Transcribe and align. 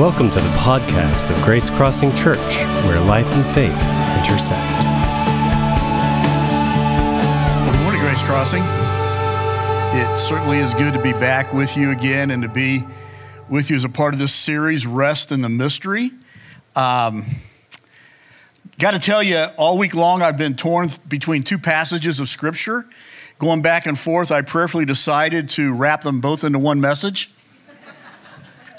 Welcome 0.00 0.30
to 0.30 0.40
the 0.40 0.48
podcast 0.56 1.28
of 1.28 1.36
Grace 1.44 1.68
Crossing 1.68 2.08
Church, 2.14 2.38
where 2.86 2.98
life 3.04 3.26
and 3.34 3.44
faith 3.44 3.68
intersect. 4.16 4.80
Good 7.66 7.82
morning, 7.82 8.00
Grace 8.00 8.22
Crossing. 8.22 8.62
It 9.92 10.18
certainly 10.18 10.56
is 10.56 10.72
good 10.72 10.94
to 10.94 11.02
be 11.02 11.12
back 11.12 11.52
with 11.52 11.76
you 11.76 11.90
again 11.90 12.30
and 12.30 12.42
to 12.42 12.48
be 12.48 12.82
with 13.50 13.68
you 13.68 13.76
as 13.76 13.84
a 13.84 13.90
part 13.90 14.14
of 14.14 14.18
this 14.18 14.32
series, 14.32 14.86
Rest 14.86 15.32
in 15.32 15.42
the 15.42 15.50
Mystery. 15.50 16.12
Um, 16.74 17.26
Got 18.78 18.92
to 18.92 19.00
tell 19.00 19.22
you, 19.22 19.48
all 19.58 19.76
week 19.76 19.94
long 19.94 20.22
I've 20.22 20.38
been 20.38 20.56
torn 20.56 20.88
between 21.10 21.42
two 21.42 21.58
passages 21.58 22.20
of 22.20 22.28
Scripture. 22.28 22.86
Going 23.38 23.60
back 23.60 23.84
and 23.84 23.98
forth, 23.98 24.32
I 24.32 24.40
prayerfully 24.40 24.86
decided 24.86 25.50
to 25.50 25.74
wrap 25.74 26.00
them 26.00 26.22
both 26.22 26.42
into 26.42 26.58
one 26.58 26.80
message 26.80 27.30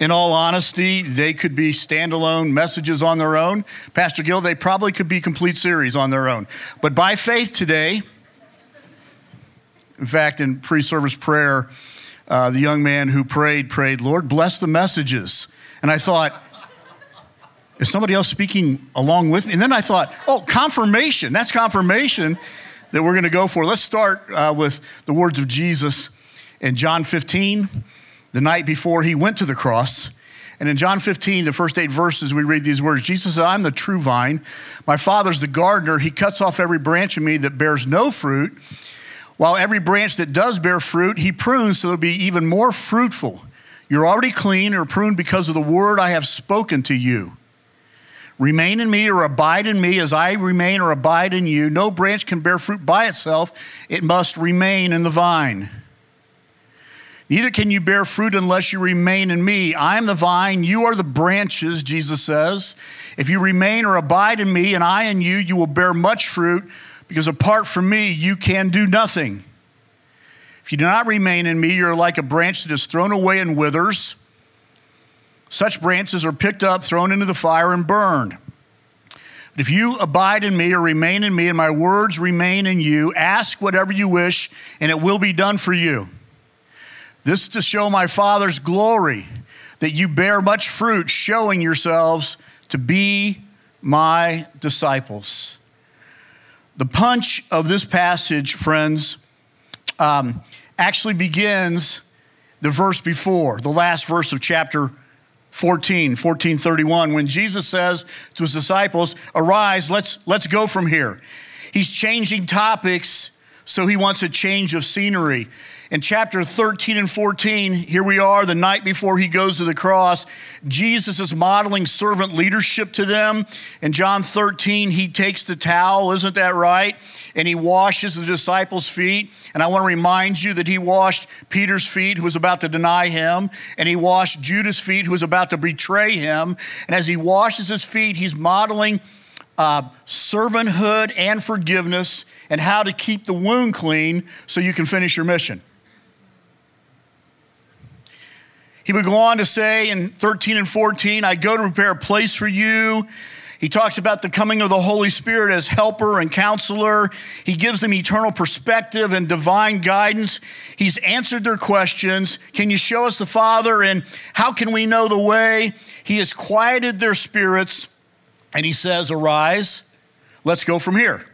in 0.01 0.09
all 0.09 0.33
honesty, 0.33 1.03
they 1.03 1.31
could 1.31 1.53
be 1.53 1.71
standalone 1.71 2.51
messages 2.51 3.03
on 3.03 3.19
their 3.19 3.37
own. 3.37 3.63
Pastor 3.93 4.23
Gill, 4.23 4.41
they 4.41 4.55
probably 4.55 4.91
could 4.91 5.07
be 5.07 5.21
complete 5.21 5.57
series 5.57 5.95
on 5.95 6.09
their 6.09 6.27
own. 6.27 6.47
But 6.81 6.95
by 6.95 7.15
faith 7.15 7.53
today, 7.53 8.01
in 9.99 10.07
fact, 10.07 10.39
in 10.39 10.59
pre 10.59 10.81
service 10.81 11.15
prayer, 11.15 11.69
uh, 12.27 12.49
the 12.49 12.59
young 12.59 12.81
man 12.81 13.09
who 13.09 13.23
prayed, 13.23 13.69
prayed, 13.69 14.01
Lord, 14.01 14.27
bless 14.27 14.57
the 14.57 14.65
messages. 14.65 15.47
And 15.83 15.91
I 15.91 15.99
thought, 15.99 16.33
is 17.77 17.91
somebody 17.91 18.15
else 18.15 18.27
speaking 18.27 18.87
along 18.95 19.29
with 19.29 19.45
me? 19.45 19.53
And 19.53 19.61
then 19.61 19.71
I 19.71 19.81
thought, 19.81 20.11
oh, 20.27 20.43
confirmation. 20.47 21.31
That's 21.31 21.51
confirmation 21.51 22.39
that 22.89 23.03
we're 23.03 23.13
going 23.13 23.23
to 23.23 23.29
go 23.29 23.47
for. 23.47 23.65
Let's 23.65 23.83
start 23.83 24.27
uh, 24.31 24.51
with 24.57 25.05
the 25.05 25.13
words 25.13 25.37
of 25.37 25.47
Jesus 25.47 26.09
in 26.59 26.75
John 26.75 27.03
15 27.03 27.69
the 28.31 28.41
night 28.41 28.65
before 28.65 29.03
he 29.03 29.15
went 29.15 29.37
to 29.37 29.45
the 29.45 29.55
cross. 29.55 30.09
And 30.59 30.69
in 30.69 30.77
John 30.77 30.99
15, 30.99 31.45
the 31.45 31.53
first 31.53 31.79
eight 31.79 31.89
verses, 31.89 32.33
we 32.33 32.43
read 32.43 32.63
these 32.63 32.81
words 32.81 33.01
Jesus 33.01 33.35
said, 33.35 33.45
I'm 33.45 33.63
the 33.63 33.71
true 33.71 33.99
vine. 33.99 34.43
My 34.85 34.95
Father's 34.95 35.39
the 35.39 35.47
gardener. 35.47 35.97
He 35.97 36.11
cuts 36.11 36.39
off 36.39 36.59
every 36.59 36.77
branch 36.77 37.17
in 37.17 37.23
me 37.23 37.37
that 37.37 37.57
bears 37.57 37.87
no 37.87 38.11
fruit, 38.11 38.55
while 39.37 39.55
every 39.57 39.79
branch 39.79 40.17
that 40.17 40.33
does 40.33 40.59
bear 40.59 40.79
fruit, 40.79 41.17
he 41.17 41.31
prunes 41.31 41.79
so 41.79 41.87
it'll 41.87 41.97
be 41.97 42.25
even 42.25 42.45
more 42.45 42.71
fruitful. 42.71 43.43
You're 43.89 44.05
already 44.05 44.31
clean 44.31 44.75
or 44.75 44.85
pruned 44.85 45.17
because 45.17 45.49
of 45.49 45.55
the 45.55 45.61
word 45.61 45.99
I 45.99 46.11
have 46.11 46.27
spoken 46.27 46.83
to 46.83 46.93
you. 46.93 47.35
Remain 48.37 48.79
in 48.79 48.89
me 48.89 49.09
or 49.09 49.23
abide 49.23 49.67
in 49.67 49.81
me 49.81 49.99
as 49.99 50.13
I 50.13 50.33
remain 50.33 50.79
or 50.79 50.91
abide 50.91 51.33
in 51.33 51.47
you. 51.47 51.69
No 51.69 51.89
branch 51.91 52.25
can 52.25 52.39
bear 52.39 52.59
fruit 52.59 52.85
by 52.85 53.07
itself, 53.07 53.85
it 53.89 54.03
must 54.03 54.37
remain 54.37 54.93
in 54.93 55.01
the 55.01 55.09
vine. 55.09 55.69
Neither 57.31 57.49
can 57.49 57.71
you 57.71 57.79
bear 57.79 58.03
fruit 58.03 58.35
unless 58.35 58.73
you 58.73 58.79
remain 58.79 59.31
in 59.31 59.45
me. 59.45 59.73
I 59.73 59.97
am 59.97 60.05
the 60.05 60.13
vine, 60.13 60.65
you 60.65 60.81
are 60.81 60.95
the 60.95 61.05
branches, 61.05 61.81
Jesus 61.81 62.21
says. 62.21 62.75
If 63.17 63.29
you 63.29 63.39
remain 63.39 63.85
or 63.85 63.95
abide 63.95 64.41
in 64.41 64.51
me 64.51 64.75
and 64.75 64.83
I 64.83 65.03
in 65.03 65.21
you, 65.21 65.37
you 65.37 65.55
will 65.55 65.65
bear 65.65 65.93
much 65.93 66.27
fruit 66.27 66.65
because 67.07 67.29
apart 67.29 67.67
from 67.67 67.87
me, 67.87 68.11
you 68.11 68.35
can 68.35 68.67
do 68.67 68.85
nothing. 68.85 69.45
If 70.61 70.73
you 70.73 70.77
do 70.77 70.83
not 70.83 71.07
remain 71.07 71.45
in 71.45 71.57
me, 71.57 71.73
you're 71.73 71.95
like 71.95 72.17
a 72.17 72.23
branch 72.23 72.65
that 72.65 72.73
is 72.73 72.85
thrown 72.85 73.13
away 73.13 73.39
and 73.39 73.55
withers. 73.55 74.17
Such 75.47 75.81
branches 75.81 76.25
are 76.25 76.33
picked 76.33 76.63
up, 76.65 76.83
thrown 76.83 77.13
into 77.13 77.23
the 77.23 77.33
fire, 77.33 77.71
and 77.71 77.87
burned. 77.87 78.37
But 79.53 79.61
if 79.61 79.71
you 79.71 79.95
abide 79.99 80.43
in 80.43 80.57
me 80.57 80.73
or 80.73 80.81
remain 80.81 81.23
in 81.23 81.33
me, 81.33 81.47
and 81.47 81.55
my 81.55 81.71
words 81.71 82.19
remain 82.19 82.67
in 82.67 82.81
you, 82.81 83.13
ask 83.13 83.61
whatever 83.61 83.93
you 83.93 84.09
wish, 84.09 84.49
and 84.81 84.91
it 84.91 84.99
will 84.99 85.17
be 85.17 85.31
done 85.31 85.57
for 85.57 85.71
you. 85.71 86.09
This 87.23 87.43
is 87.43 87.49
to 87.49 87.61
show 87.61 87.89
my 87.89 88.07
Father's 88.07 88.57
glory, 88.59 89.27
that 89.79 89.91
you 89.91 90.07
bear 90.07 90.41
much 90.41 90.69
fruit, 90.69 91.09
showing 91.09 91.61
yourselves 91.61 92.37
to 92.69 92.77
be 92.77 93.41
my 93.81 94.47
disciples. 94.59 95.59
The 96.77 96.85
punch 96.85 97.45
of 97.51 97.67
this 97.67 97.85
passage, 97.85 98.55
friends, 98.55 99.17
um, 99.99 100.41
actually 100.79 101.13
begins 101.13 102.01
the 102.61 102.71
verse 102.71 103.01
before, 103.01 103.59
the 103.59 103.69
last 103.69 104.07
verse 104.07 104.33
of 104.33 104.39
chapter 104.39 104.89
14, 105.51 106.11
1431, 106.11 107.13
when 107.13 107.27
Jesus 107.27 107.67
says 107.67 108.05
to 108.35 108.43
his 108.43 108.53
disciples, 108.53 109.15
Arise, 109.35 109.91
let's, 109.91 110.19
let's 110.25 110.47
go 110.47 110.65
from 110.65 110.87
here. 110.87 111.21
He's 111.71 111.91
changing 111.91 112.45
topics, 112.47 113.31
so 113.65 113.85
he 113.85 113.97
wants 113.97 114.23
a 114.23 114.29
change 114.29 114.73
of 114.73 114.85
scenery 114.85 115.47
in 115.91 115.99
chapter 115.99 116.41
13 116.41 116.95
and 116.95 117.11
14, 117.11 117.73
here 117.73 118.01
we 118.01 118.17
are, 118.17 118.45
the 118.45 118.55
night 118.55 118.85
before 118.85 119.17
he 119.17 119.27
goes 119.27 119.57
to 119.57 119.65
the 119.65 119.73
cross. 119.73 120.25
Jesus 120.65 121.19
is 121.19 121.35
modeling 121.35 121.85
servant 121.85 122.31
leadership 122.33 122.93
to 122.93 123.03
them. 123.03 123.45
In 123.81 123.91
John 123.91 124.23
13, 124.23 124.89
he 124.89 125.09
takes 125.09 125.43
the 125.43 125.57
towel, 125.57 126.13
isn't 126.13 126.35
that 126.35 126.55
right? 126.55 126.97
And 127.35 127.45
he 127.45 127.55
washes 127.55 128.15
the 128.15 128.25
disciples' 128.25 128.87
feet. 128.87 129.33
And 129.53 129.61
I 129.61 129.67
want 129.67 129.81
to 129.81 129.87
remind 129.87 130.41
you 130.41 130.53
that 130.53 130.65
he 130.65 130.77
washed 130.77 131.27
Peter's 131.49 131.85
feet, 131.85 132.17
who 132.17 132.23
was 132.23 132.37
about 132.37 132.61
to 132.61 132.69
deny 132.69 133.09
him, 133.09 133.49
and 133.77 133.89
he 133.89 133.97
washed 133.97 134.41
Judas' 134.41 134.79
feet, 134.79 135.05
who 135.05 135.11
was 135.11 135.23
about 135.23 135.49
to 135.49 135.57
betray 135.57 136.13
him. 136.13 136.55
And 136.87 136.95
as 136.95 137.05
he 137.05 137.17
washes 137.17 137.67
his 137.67 137.83
feet, 137.83 138.15
he's 138.15 138.33
modeling 138.33 139.01
uh, 139.57 139.81
servanthood 140.05 141.11
and 141.17 141.43
forgiveness 141.43 142.23
and 142.49 142.61
how 142.61 142.81
to 142.81 142.93
keep 142.93 143.25
the 143.25 143.33
wound 143.33 143.73
clean 143.73 144.23
so 144.47 144.61
you 144.61 144.71
can 144.71 144.85
finish 144.85 145.17
your 145.17 145.25
mission. 145.25 145.61
He 148.83 148.93
would 148.93 149.05
go 149.05 149.17
on 149.17 149.37
to 149.37 149.45
say 149.45 149.89
in 149.89 150.09
13 150.09 150.57
and 150.57 150.67
14, 150.67 151.23
I 151.23 151.35
go 151.35 151.57
to 151.57 151.63
prepare 151.63 151.91
a 151.91 151.95
place 151.95 152.35
for 152.35 152.47
you. 152.47 153.05
He 153.59 153.69
talks 153.69 153.99
about 153.99 154.23
the 154.23 154.29
coming 154.29 154.61
of 154.61 154.69
the 154.69 154.81
Holy 154.81 155.11
Spirit 155.11 155.53
as 155.53 155.67
helper 155.67 156.19
and 156.19 156.31
counselor. 156.31 157.11
He 157.45 157.53
gives 157.53 157.79
them 157.79 157.93
eternal 157.93 158.31
perspective 158.31 159.13
and 159.13 159.29
divine 159.29 159.81
guidance. 159.81 160.39
He's 160.75 160.97
answered 160.97 161.43
their 161.43 161.57
questions. 161.57 162.39
Can 162.53 162.71
you 162.71 162.77
show 162.77 163.05
us 163.05 163.19
the 163.19 163.27
Father 163.27 163.83
and 163.83 164.03
how 164.33 164.51
can 164.51 164.71
we 164.71 164.87
know 164.87 165.07
the 165.07 165.19
way? 165.19 165.73
He 166.03 166.17
has 166.17 166.33
quieted 166.33 166.99
their 166.99 167.13
spirits 167.13 167.87
and 168.51 168.65
he 168.65 168.73
says, 168.73 169.11
Arise, 169.11 169.83
let's 170.43 170.63
go 170.63 170.79
from 170.79 170.95
here. 170.95 171.27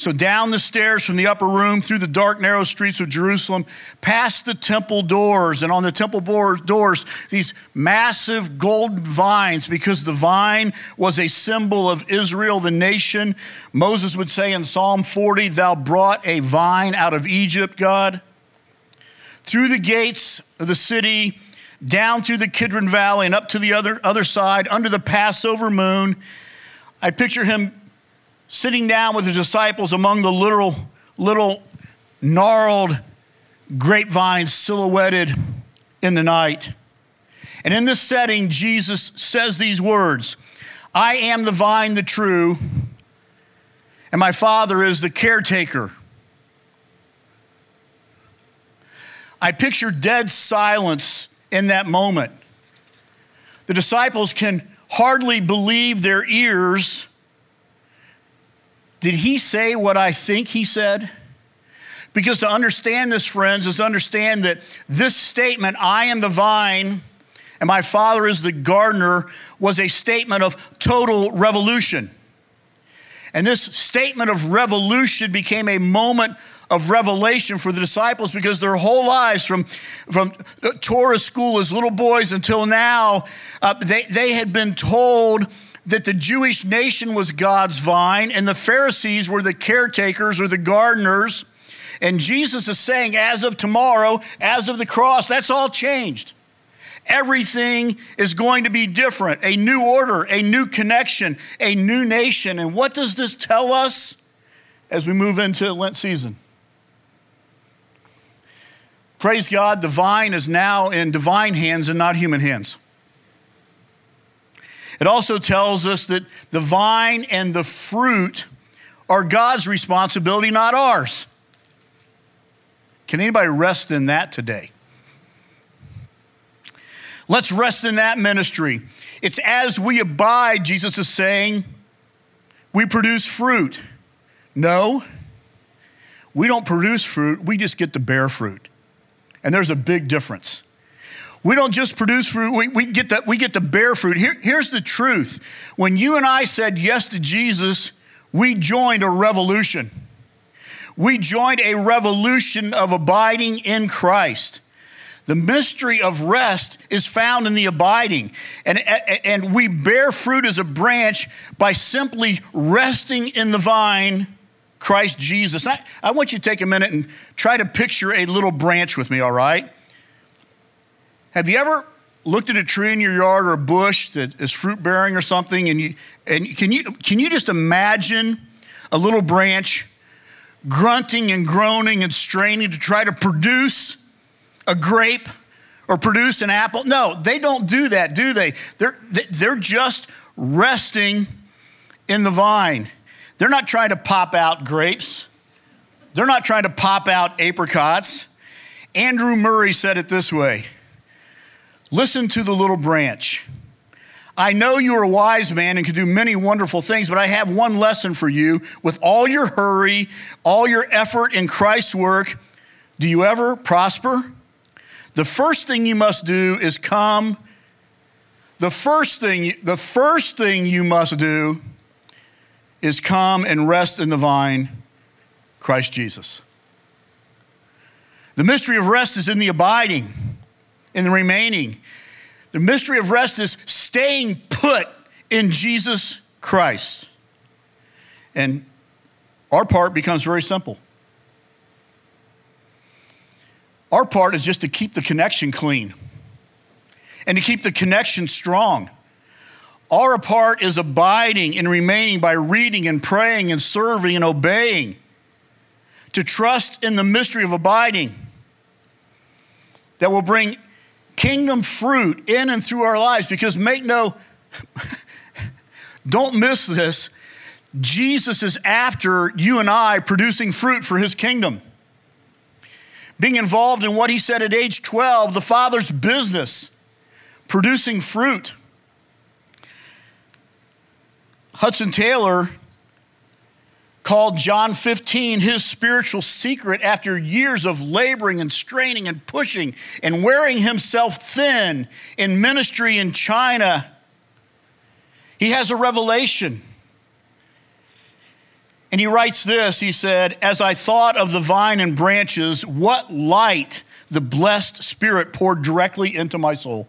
So, 0.00 0.12
down 0.12 0.50
the 0.50 0.58
stairs 0.58 1.04
from 1.04 1.16
the 1.16 1.26
upper 1.26 1.46
room, 1.46 1.82
through 1.82 1.98
the 1.98 2.06
dark, 2.06 2.40
narrow 2.40 2.64
streets 2.64 3.00
of 3.00 3.10
Jerusalem, 3.10 3.66
past 4.00 4.46
the 4.46 4.54
temple 4.54 5.02
doors, 5.02 5.62
and 5.62 5.70
on 5.70 5.82
the 5.82 5.92
temple 5.92 6.22
doors, 6.22 7.04
these 7.28 7.52
massive 7.74 8.56
golden 8.56 9.00
vines, 9.00 9.68
because 9.68 10.02
the 10.02 10.14
vine 10.14 10.72
was 10.96 11.18
a 11.18 11.28
symbol 11.28 11.90
of 11.90 12.08
Israel, 12.08 12.60
the 12.60 12.70
nation. 12.70 13.36
Moses 13.74 14.16
would 14.16 14.30
say 14.30 14.54
in 14.54 14.64
Psalm 14.64 15.02
40, 15.02 15.48
Thou 15.48 15.74
brought 15.74 16.26
a 16.26 16.40
vine 16.40 16.94
out 16.94 17.12
of 17.12 17.26
Egypt, 17.26 17.76
God. 17.76 18.22
Through 19.44 19.68
the 19.68 19.78
gates 19.78 20.40
of 20.58 20.66
the 20.66 20.74
city, 20.74 21.38
down 21.86 22.22
through 22.22 22.38
the 22.38 22.48
Kidron 22.48 22.88
Valley, 22.88 23.26
and 23.26 23.34
up 23.34 23.50
to 23.50 23.58
the 23.58 23.74
other, 23.74 24.00
other 24.02 24.24
side, 24.24 24.66
under 24.68 24.88
the 24.88 24.98
Passover 24.98 25.68
moon. 25.68 26.16
I 27.02 27.10
picture 27.10 27.44
him 27.44 27.79
sitting 28.50 28.88
down 28.88 29.14
with 29.14 29.24
his 29.26 29.36
disciples 29.36 29.92
among 29.92 30.22
the 30.22 30.32
little, 30.32 30.74
little 31.16 31.62
gnarled 32.20 32.98
grapevines 33.78 34.52
silhouetted 34.52 35.30
in 36.02 36.14
the 36.14 36.24
night. 36.24 36.72
And 37.64 37.72
in 37.72 37.84
this 37.84 38.00
setting, 38.00 38.48
Jesus 38.48 39.12
says 39.14 39.56
these 39.56 39.80
words 39.80 40.36
I 40.92 41.14
am 41.14 41.44
the 41.44 41.52
vine, 41.52 41.94
the 41.94 42.02
true, 42.02 42.58
and 44.10 44.18
my 44.18 44.32
Father 44.32 44.82
is 44.82 45.00
the 45.00 45.10
caretaker. 45.10 45.92
I 49.40 49.52
picture 49.52 49.92
dead 49.92 50.28
silence 50.28 51.28
in 51.52 51.68
that 51.68 51.86
moment. 51.86 52.32
The 53.66 53.74
disciples 53.74 54.32
can 54.32 54.68
hardly 54.90 55.38
believe 55.38 56.02
their 56.02 56.28
ears 56.28 57.06
did 59.00 59.14
he 59.14 59.38
say 59.38 59.74
what 59.74 59.96
I 59.96 60.12
think 60.12 60.48
he 60.48 60.64
said? 60.64 61.10
Because 62.12 62.40
to 62.40 62.48
understand 62.48 63.10
this, 63.10 63.24
friends, 63.24 63.66
is 63.66 63.76
to 63.76 63.84
understand 63.84 64.44
that 64.44 64.58
this 64.88 65.16
statement, 65.16 65.76
I 65.80 66.06
am 66.06 66.20
the 66.20 66.28
vine 66.28 67.02
and 67.60 67.68
my 67.68 67.82
father 67.82 68.26
is 68.26 68.42
the 68.42 68.52
gardener, 68.52 69.26
was 69.58 69.78
a 69.78 69.88
statement 69.88 70.42
of 70.42 70.78
total 70.78 71.30
revolution. 71.32 72.10
And 73.34 73.46
this 73.46 73.60
statement 73.60 74.30
of 74.30 74.50
revolution 74.50 75.30
became 75.30 75.68
a 75.68 75.78
moment 75.78 76.36
of 76.70 76.88
revelation 76.88 77.58
for 77.58 77.70
the 77.70 77.80
disciples 77.80 78.32
because 78.32 78.60
their 78.60 78.76
whole 78.76 79.06
lives, 79.06 79.44
from, 79.44 79.64
from 80.10 80.30
Torah 80.80 81.18
school 81.18 81.58
as 81.58 81.72
little 81.72 81.90
boys 81.90 82.32
until 82.32 82.64
now, 82.64 83.24
uh, 83.60 83.74
they, 83.74 84.04
they 84.04 84.32
had 84.32 84.52
been 84.52 84.74
told 84.74 85.46
that 85.90 86.04
the 86.04 86.14
Jewish 86.14 86.64
nation 86.64 87.14
was 87.14 87.32
God's 87.32 87.78
vine 87.78 88.30
and 88.30 88.46
the 88.46 88.54
Pharisees 88.54 89.28
were 89.28 89.42
the 89.42 89.54
caretakers 89.54 90.40
or 90.40 90.48
the 90.48 90.58
gardeners. 90.58 91.44
And 92.00 92.18
Jesus 92.18 92.68
is 92.68 92.78
saying, 92.78 93.16
as 93.16 93.44
of 93.44 93.56
tomorrow, 93.56 94.20
as 94.40 94.68
of 94.68 94.78
the 94.78 94.86
cross, 94.86 95.28
that's 95.28 95.50
all 95.50 95.68
changed. 95.68 96.32
Everything 97.06 97.98
is 98.18 98.34
going 98.34 98.64
to 98.64 98.70
be 98.70 98.86
different 98.86 99.44
a 99.44 99.56
new 99.56 99.84
order, 99.84 100.26
a 100.30 100.42
new 100.42 100.66
connection, 100.66 101.36
a 101.58 101.74
new 101.74 102.04
nation. 102.04 102.58
And 102.58 102.74
what 102.74 102.94
does 102.94 103.14
this 103.14 103.34
tell 103.34 103.72
us 103.72 104.16
as 104.90 105.06
we 105.06 105.12
move 105.12 105.38
into 105.38 105.72
Lent 105.72 105.96
season? 105.96 106.36
Praise 109.18 109.48
God, 109.48 109.82
the 109.82 109.88
vine 109.88 110.32
is 110.32 110.48
now 110.48 110.88
in 110.88 111.10
divine 111.10 111.54
hands 111.54 111.90
and 111.90 111.98
not 111.98 112.16
human 112.16 112.40
hands. 112.40 112.78
It 115.00 115.06
also 115.06 115.38
tells 115.38 115.86
us 115.86 116.04
that 116.06 116.24
the 116.50 116.60
vine 116.60 117.24
and 117.24 117.54
the 117.54 117.64
fruit 117.64 118.46
are 119.08 119.24
God's 119.24 119.66
responsibility, 119.66 120.50
not 120.50 120.74
ours. 120.74 121.26
Can 123.06 123.20
anybody 123.20 123.48
rest 123.48 123.90
in 123.90 124.06
that 124.06 124.30
today? 124.30 124.70
Let's 127.28 127.50
rest 127.50 127.84
in 127.84 127.96
that 127.96 128.18
ministry. 128.18 128.82
It's 129.22 129.40
as 129.44 129.80
we 129.80 130.00
abide, 130.00 130.64
Jesus 130.64 130.98
is 130.98 131.08
saying, 131.08 131.64
we 132.72 132.86
produce 132.86 133.26
fruit. 133.26 133.82
No, 134.54 135.02
we 136.34 136.46
don't 136.46 136.66
produce 136.66 137.04
fruit, 137.04 137.44
we 137.44 137.56
just 137.56 137.76
get 137.78 137.92
to 137.94 138.00
bear 138.00 138.28
fruit. 138.28 138.68
And 139.42 139.54
there's 139.54 139.70
a 139.70 139.76
big 139.76 140.06
difference. 140.08 140.62
We 141.42 141.54
don't 141.54 141.72
just 141.72 141.96
produce 141.96 142.28
fruit, 142.28 142.52
we, 142.54 142.68
we, 142.68 142.86
get, 142.86 143.08
to, 143.10 143.22
we 143.26 143.38
get 143.38 143.54
to 143.54 143.60
bear 143.60 143.94
fruit. 143.94 144.18
Here, 144.18 144.36
here's 144.42 144.70
the 144.70 144.80
truth 144.80 145.72
when 145.76 145.96
you 145.96 146.16
and 146.16 146.26
I 146.26 146.44
said 146.44 146.78
yes 146.78 147.08
to 147.08 147.20
Jesus, 147.20 147.92
we 148.32 148.54
joined 148.54 149.02
a 149.02 149.08
revolution. 149.08 149.90
We 150.96 151.16
joined 151.16 151.60
a 151.60 151.76
revolution 151.76 152.74
of 152.74 152.92
abiding 152.92 153.60
in 153.60 153.88
Christ. 153.88 154.60
The 155.24 155.34
mystery 155.34 156.02
of 156.02 156.22
rest 156.22 156.78
is 156.90 157.06
found 157.06 157.46
in 157.46 157.54
the 157.54 157.66
abiding. 157.66 158.32
And, 158.66 158.80
and 159.24 159.54
we 159.54 159.68
bear 159.68 160.12
fruit 160.12 160.44
as 160.44 160.58
a 160.58 160.64
branch 160.64 161.28
by 161.56 161.72
simply 161.72 162.40
resting 162.52 163.28
in 163.28 163.50
the 163.50 163.58
vine, 163.58 164.26
Christ 164.78 165.18
Jesus. 165.18 165.66
I, 165.66 165.82
I 166.02 166.12
want 166.12 166.32
you 166.32 166.38
to 166.38 166.50
take 166.50 166.60
a 166.60 166.66
minute 166.66 166.90
and 166.90 167.06
try 167.36 167.56
to 167.56 167.64
picture 167.64 168.12
a 168.12 168.26
little 168.26 168.50
branch 168.50 168.96
with 168.96 169.10
me, 169.10 169.20
all 169.20 169.30
right? 169.30 169.70
Have 171.32 171.48
you 171.48 171.58
ever 171.58 171.86
looked 172.24 172.50
at 172.50 172.56
a 172.56 172.64
tree 172.64 172.92
in 172.92 173.00
your 173.00 173.14
yard 173.14 173.46
or 173.46 173.52
a 173.52 173.58
bush 173.58 174.10
that 174.10 174.40
is 174.40 174.52
fruit 174.52 174.82
bearing 174.82 175.16
or 175.16 175.22
something 175.22 175.68
and 175.68 175.80
you 175.80 175.94
and 176.26 176.56
can 176.56 176.70
you 176.70 176.84
can 176.84 177.18
you 177.18 177.30
just 177.30 177.48
imagine 177.48 178.38
a 178.92 178.98
little 178.98 179.22
branch 179.22 179.86
grunting 180.68 181.32
and 181.32 181.46
groaning 181.46 182.02
and 182.02 182.12
straining 182.12 182.70
to 182.70 182.78
try 182.78 183.04
to 183.04 183.12
produce 183.12 183.96
a 184.66 184.74
grape 184.74 185.28
or 185.88 185.98
produce 185.98 186.42
an 186.42 186.50
apple. 186.50 186.84
No, 186.84 187.20
they 187.20 187.38
don't 187.38 187.66
do 187.66 187.88
that, 187.88 188.14
do 188.14 188.32
they? 188.32 188.52
They're, 188.78 188.96
they're 189.30 189.56
just 189.56 190.08
resting 190.36 191.26
in 192.08 192.22
the 192.22 192.30
vine. 192.30 192.88
They're 193.38 193.48
not 193.48 193.66
trying 193.66 193.88
to 193.88 193.96
pop 193.96 194.34
out 194.34 194.64
grapes, 194.64 195.28
they're 196.14 196.26
not 196.26 196.44
trying 196.44 196.64
to 196.64 196.70
pop 196.70 197.08
out 197.08 197.40
apricots. 197.40 198.28
Andrew 198.94 199.36
Murray 199.36 199.72
said 199.72 199.98
it 199.98 200.08
this 200.08 200.32
way 200.32 200.64
Listen 201.90 202.28
to 202.28 202.42
the 202.42 202.52
little 202.54 202.76
branch. 202.76 203.46
I 204.36 204.52
know 204.52 204.78
you 204.78 204.94
are 204.94 205.02
a 205.02 205.08
wise 205.08 205.52
man 205.52 205.76
and 205.76 205.84
can 205.84 205.94
do 205.94 206.06
many 206.06 206.34
wonderful 206.36 206.80
things, 206.80 207.08
but 207.08 207.18
I 207.18 207.26
have 207.26 207.54
one 207.54 207.78
lesson 207.78 208.14
for 208.14 208.28
you. 208.28 208.62
With 208.82 208.98
all 209.02 209.28
your 209.28 209.46
hurry, 209.46 210.08
all 210.44 210.66
your 210.66 210.86
effort 210.90 211.34
in 211.34 211.46
Christ's 211.46 211.94
work, 211.94 212.38
do 212.98 213.08
you 213.08 213.24
ever 213.24 213.56
prosper? 213.56 214.32
The 215.14 215.24
first 215.24 215.66
thing 215.66 215.84
you 215.84 215.94
must 215.94 216.24
do 216.24 216.56
is 216.60 216.78
come. 216.78 217.36
The 218.58 218.70
first 218.70 219.20
thing, 219.20 219.54
the 219.62 219.76
first 219.76 220.36
thing 220.36 220.66
you 220.66 220.84
must 220.84 221.18
do 221.18 221.60
is 222.80 223.00
come 223.00 223.44
and 223.44 223.68
rest 223.68 224.00
in 224.00 224.08
the 224.08 224.16
vine, 224.16 224.68
Christ 225.58 225.92
Jesus. 225.92 226.42
The 228.36 228.44
mystery 228.44 228.78
of 228.78 228.86
rest 228.86 229.16
is 229.16 229.28
in 229.28 229.38
the 229.38 229.48
abiding, 229.48 230.08
in 230.94 231.04
the 231.04 231.10
remaining. 231.10 231.78
The 232.52 232.60
mystery 232.60 232.98
of 232.98 233.10
rest 233.10 233.38
is 233.38 233.56
staying 233.66 234.40
put 234.48 234.88
in 235.28 235.50
Jesus 235.50 236.20
Christ. 236.40 237.08
And 238.34 238.64
our 239.52 239.64
part 239.64 239.94
becomes 239.94 240.24
very 240.24 240.42
simple. 240.42 240.78
Our 243.92 244.04
part 244.04 244.34
is 244.34 244.44
just 244.44 244.60
to 244.60 244.68
keep 244.68 244.94
the 244.94 245.02
connection 245.02 245.50
clean 245.50 245.94
and 247.26 247.36
to 247.36 247.42
keep 247.42 247.62
the 247.62 247.72
connection 247.72 248.28
strong. 248.28 248.90
Our 249.90 250.18
part 250.18 250.62
is 250.62 250.78
abiding 250.78 251.58
and 251.58 251.68
remaining 251.68 252.20
by 252.20 252.32
reading 252.32 252.86
and 252.86 253.02
praying 253.02 253.50
and 253.50 253.60
serving 253.60 254.14
and 254.14 254.24
obeying. 254.24 254.96
To 256.12 256.24
trust 256.24 256.82
in 256.82 256.96
the 256.96 257.04
mystery 257.04 257.44
of 257.44 257.52
abiding 257.52 258.14
that 259.98 260.10
will 260.10 260.22
bring 260.22 260.56
kingdom 261.20 261.60
fruit 261.60 262.30
in 262.30 262.48
and 262.48 262.64
through 262.64 262.82
our 262.82 262.98
lives. 262.98 263.26
Because 263.26 263.56
make 263.58 263.84
no, 263.84 264.16
don't 266.08 266.34
miss 266.38 266.66
this. 266.66 267.10
Jesus 267.78 268.42
is 268.42 268.58
after 268.64 269.30
you 269.36 269.60
and 269.60 269.68
I 269.68 270.00
producing 270.00 270.50
fruit 270.50 270.82
for 270.82 270.96
his 270.96 271.14
kingdom 271.14 271.60
being 273.20 273.36
involved 273.36 273.84
in 273.84 273.94
what 273.94 274.08
he 274.08 274.18
said 274.18 274.42
at 274.42 274.54
age 274.54 274.80
12, 274.80 275.34
the 275.34 275.42
father's 275.42 275.92
business, 275.92 276.70
producing 277.48 278.00
fruit. 278.00 278.54
Hudson 281.56 281.90
Taylor 281.90 282.48
called 284.02 284.36
John 284.36 284.74
15 284.74 285.40
his 285.40 285.64
spiritual 285.64 286.22
secret 286.22 286.82
after 286.82 287.18
years 287.18 287.66
of 287.66 287.82
laboring 287.82 288.40
and 288.40 288.50
straining 288.50 289.08
and 289.08 289.24
pushing 289.26 289.74
and 290.02 290.24
wearing 290.24 290.58
himself 290.58 291.16
thin 291.16 291.86
in 292.16 292.40
ministry 292.40 292.98
in 292.98 293.12
China. 293.12 293.90
He 295.38 295.50
has 295.50 295.70
a 295.70 295.76
revelation. 295.76 296.62
And 298.92 299.00
he 299.00 299.06
writes 299.06 299.44
this 299.44 299.80
he 299.80 299.92
said, 299.92 300.36
As 300.42 300.60
I 300.60 300.74
thought 300.74 301.16
of 301.16 301.32
the 301.32 301.40
vine 301.40 301.80
and 301.80 301.96
branches, 301.96 302.66
what 302.66 303.12
light 303.12 303.84
the 304.10 304.20
blessed 304.20 304.82
Spirit 304.82 305.32
poured 305.32 305.62
directly 305.62 306.14
into 306.16 306.38
my 306.38 306.54
soul. 306.54 306.88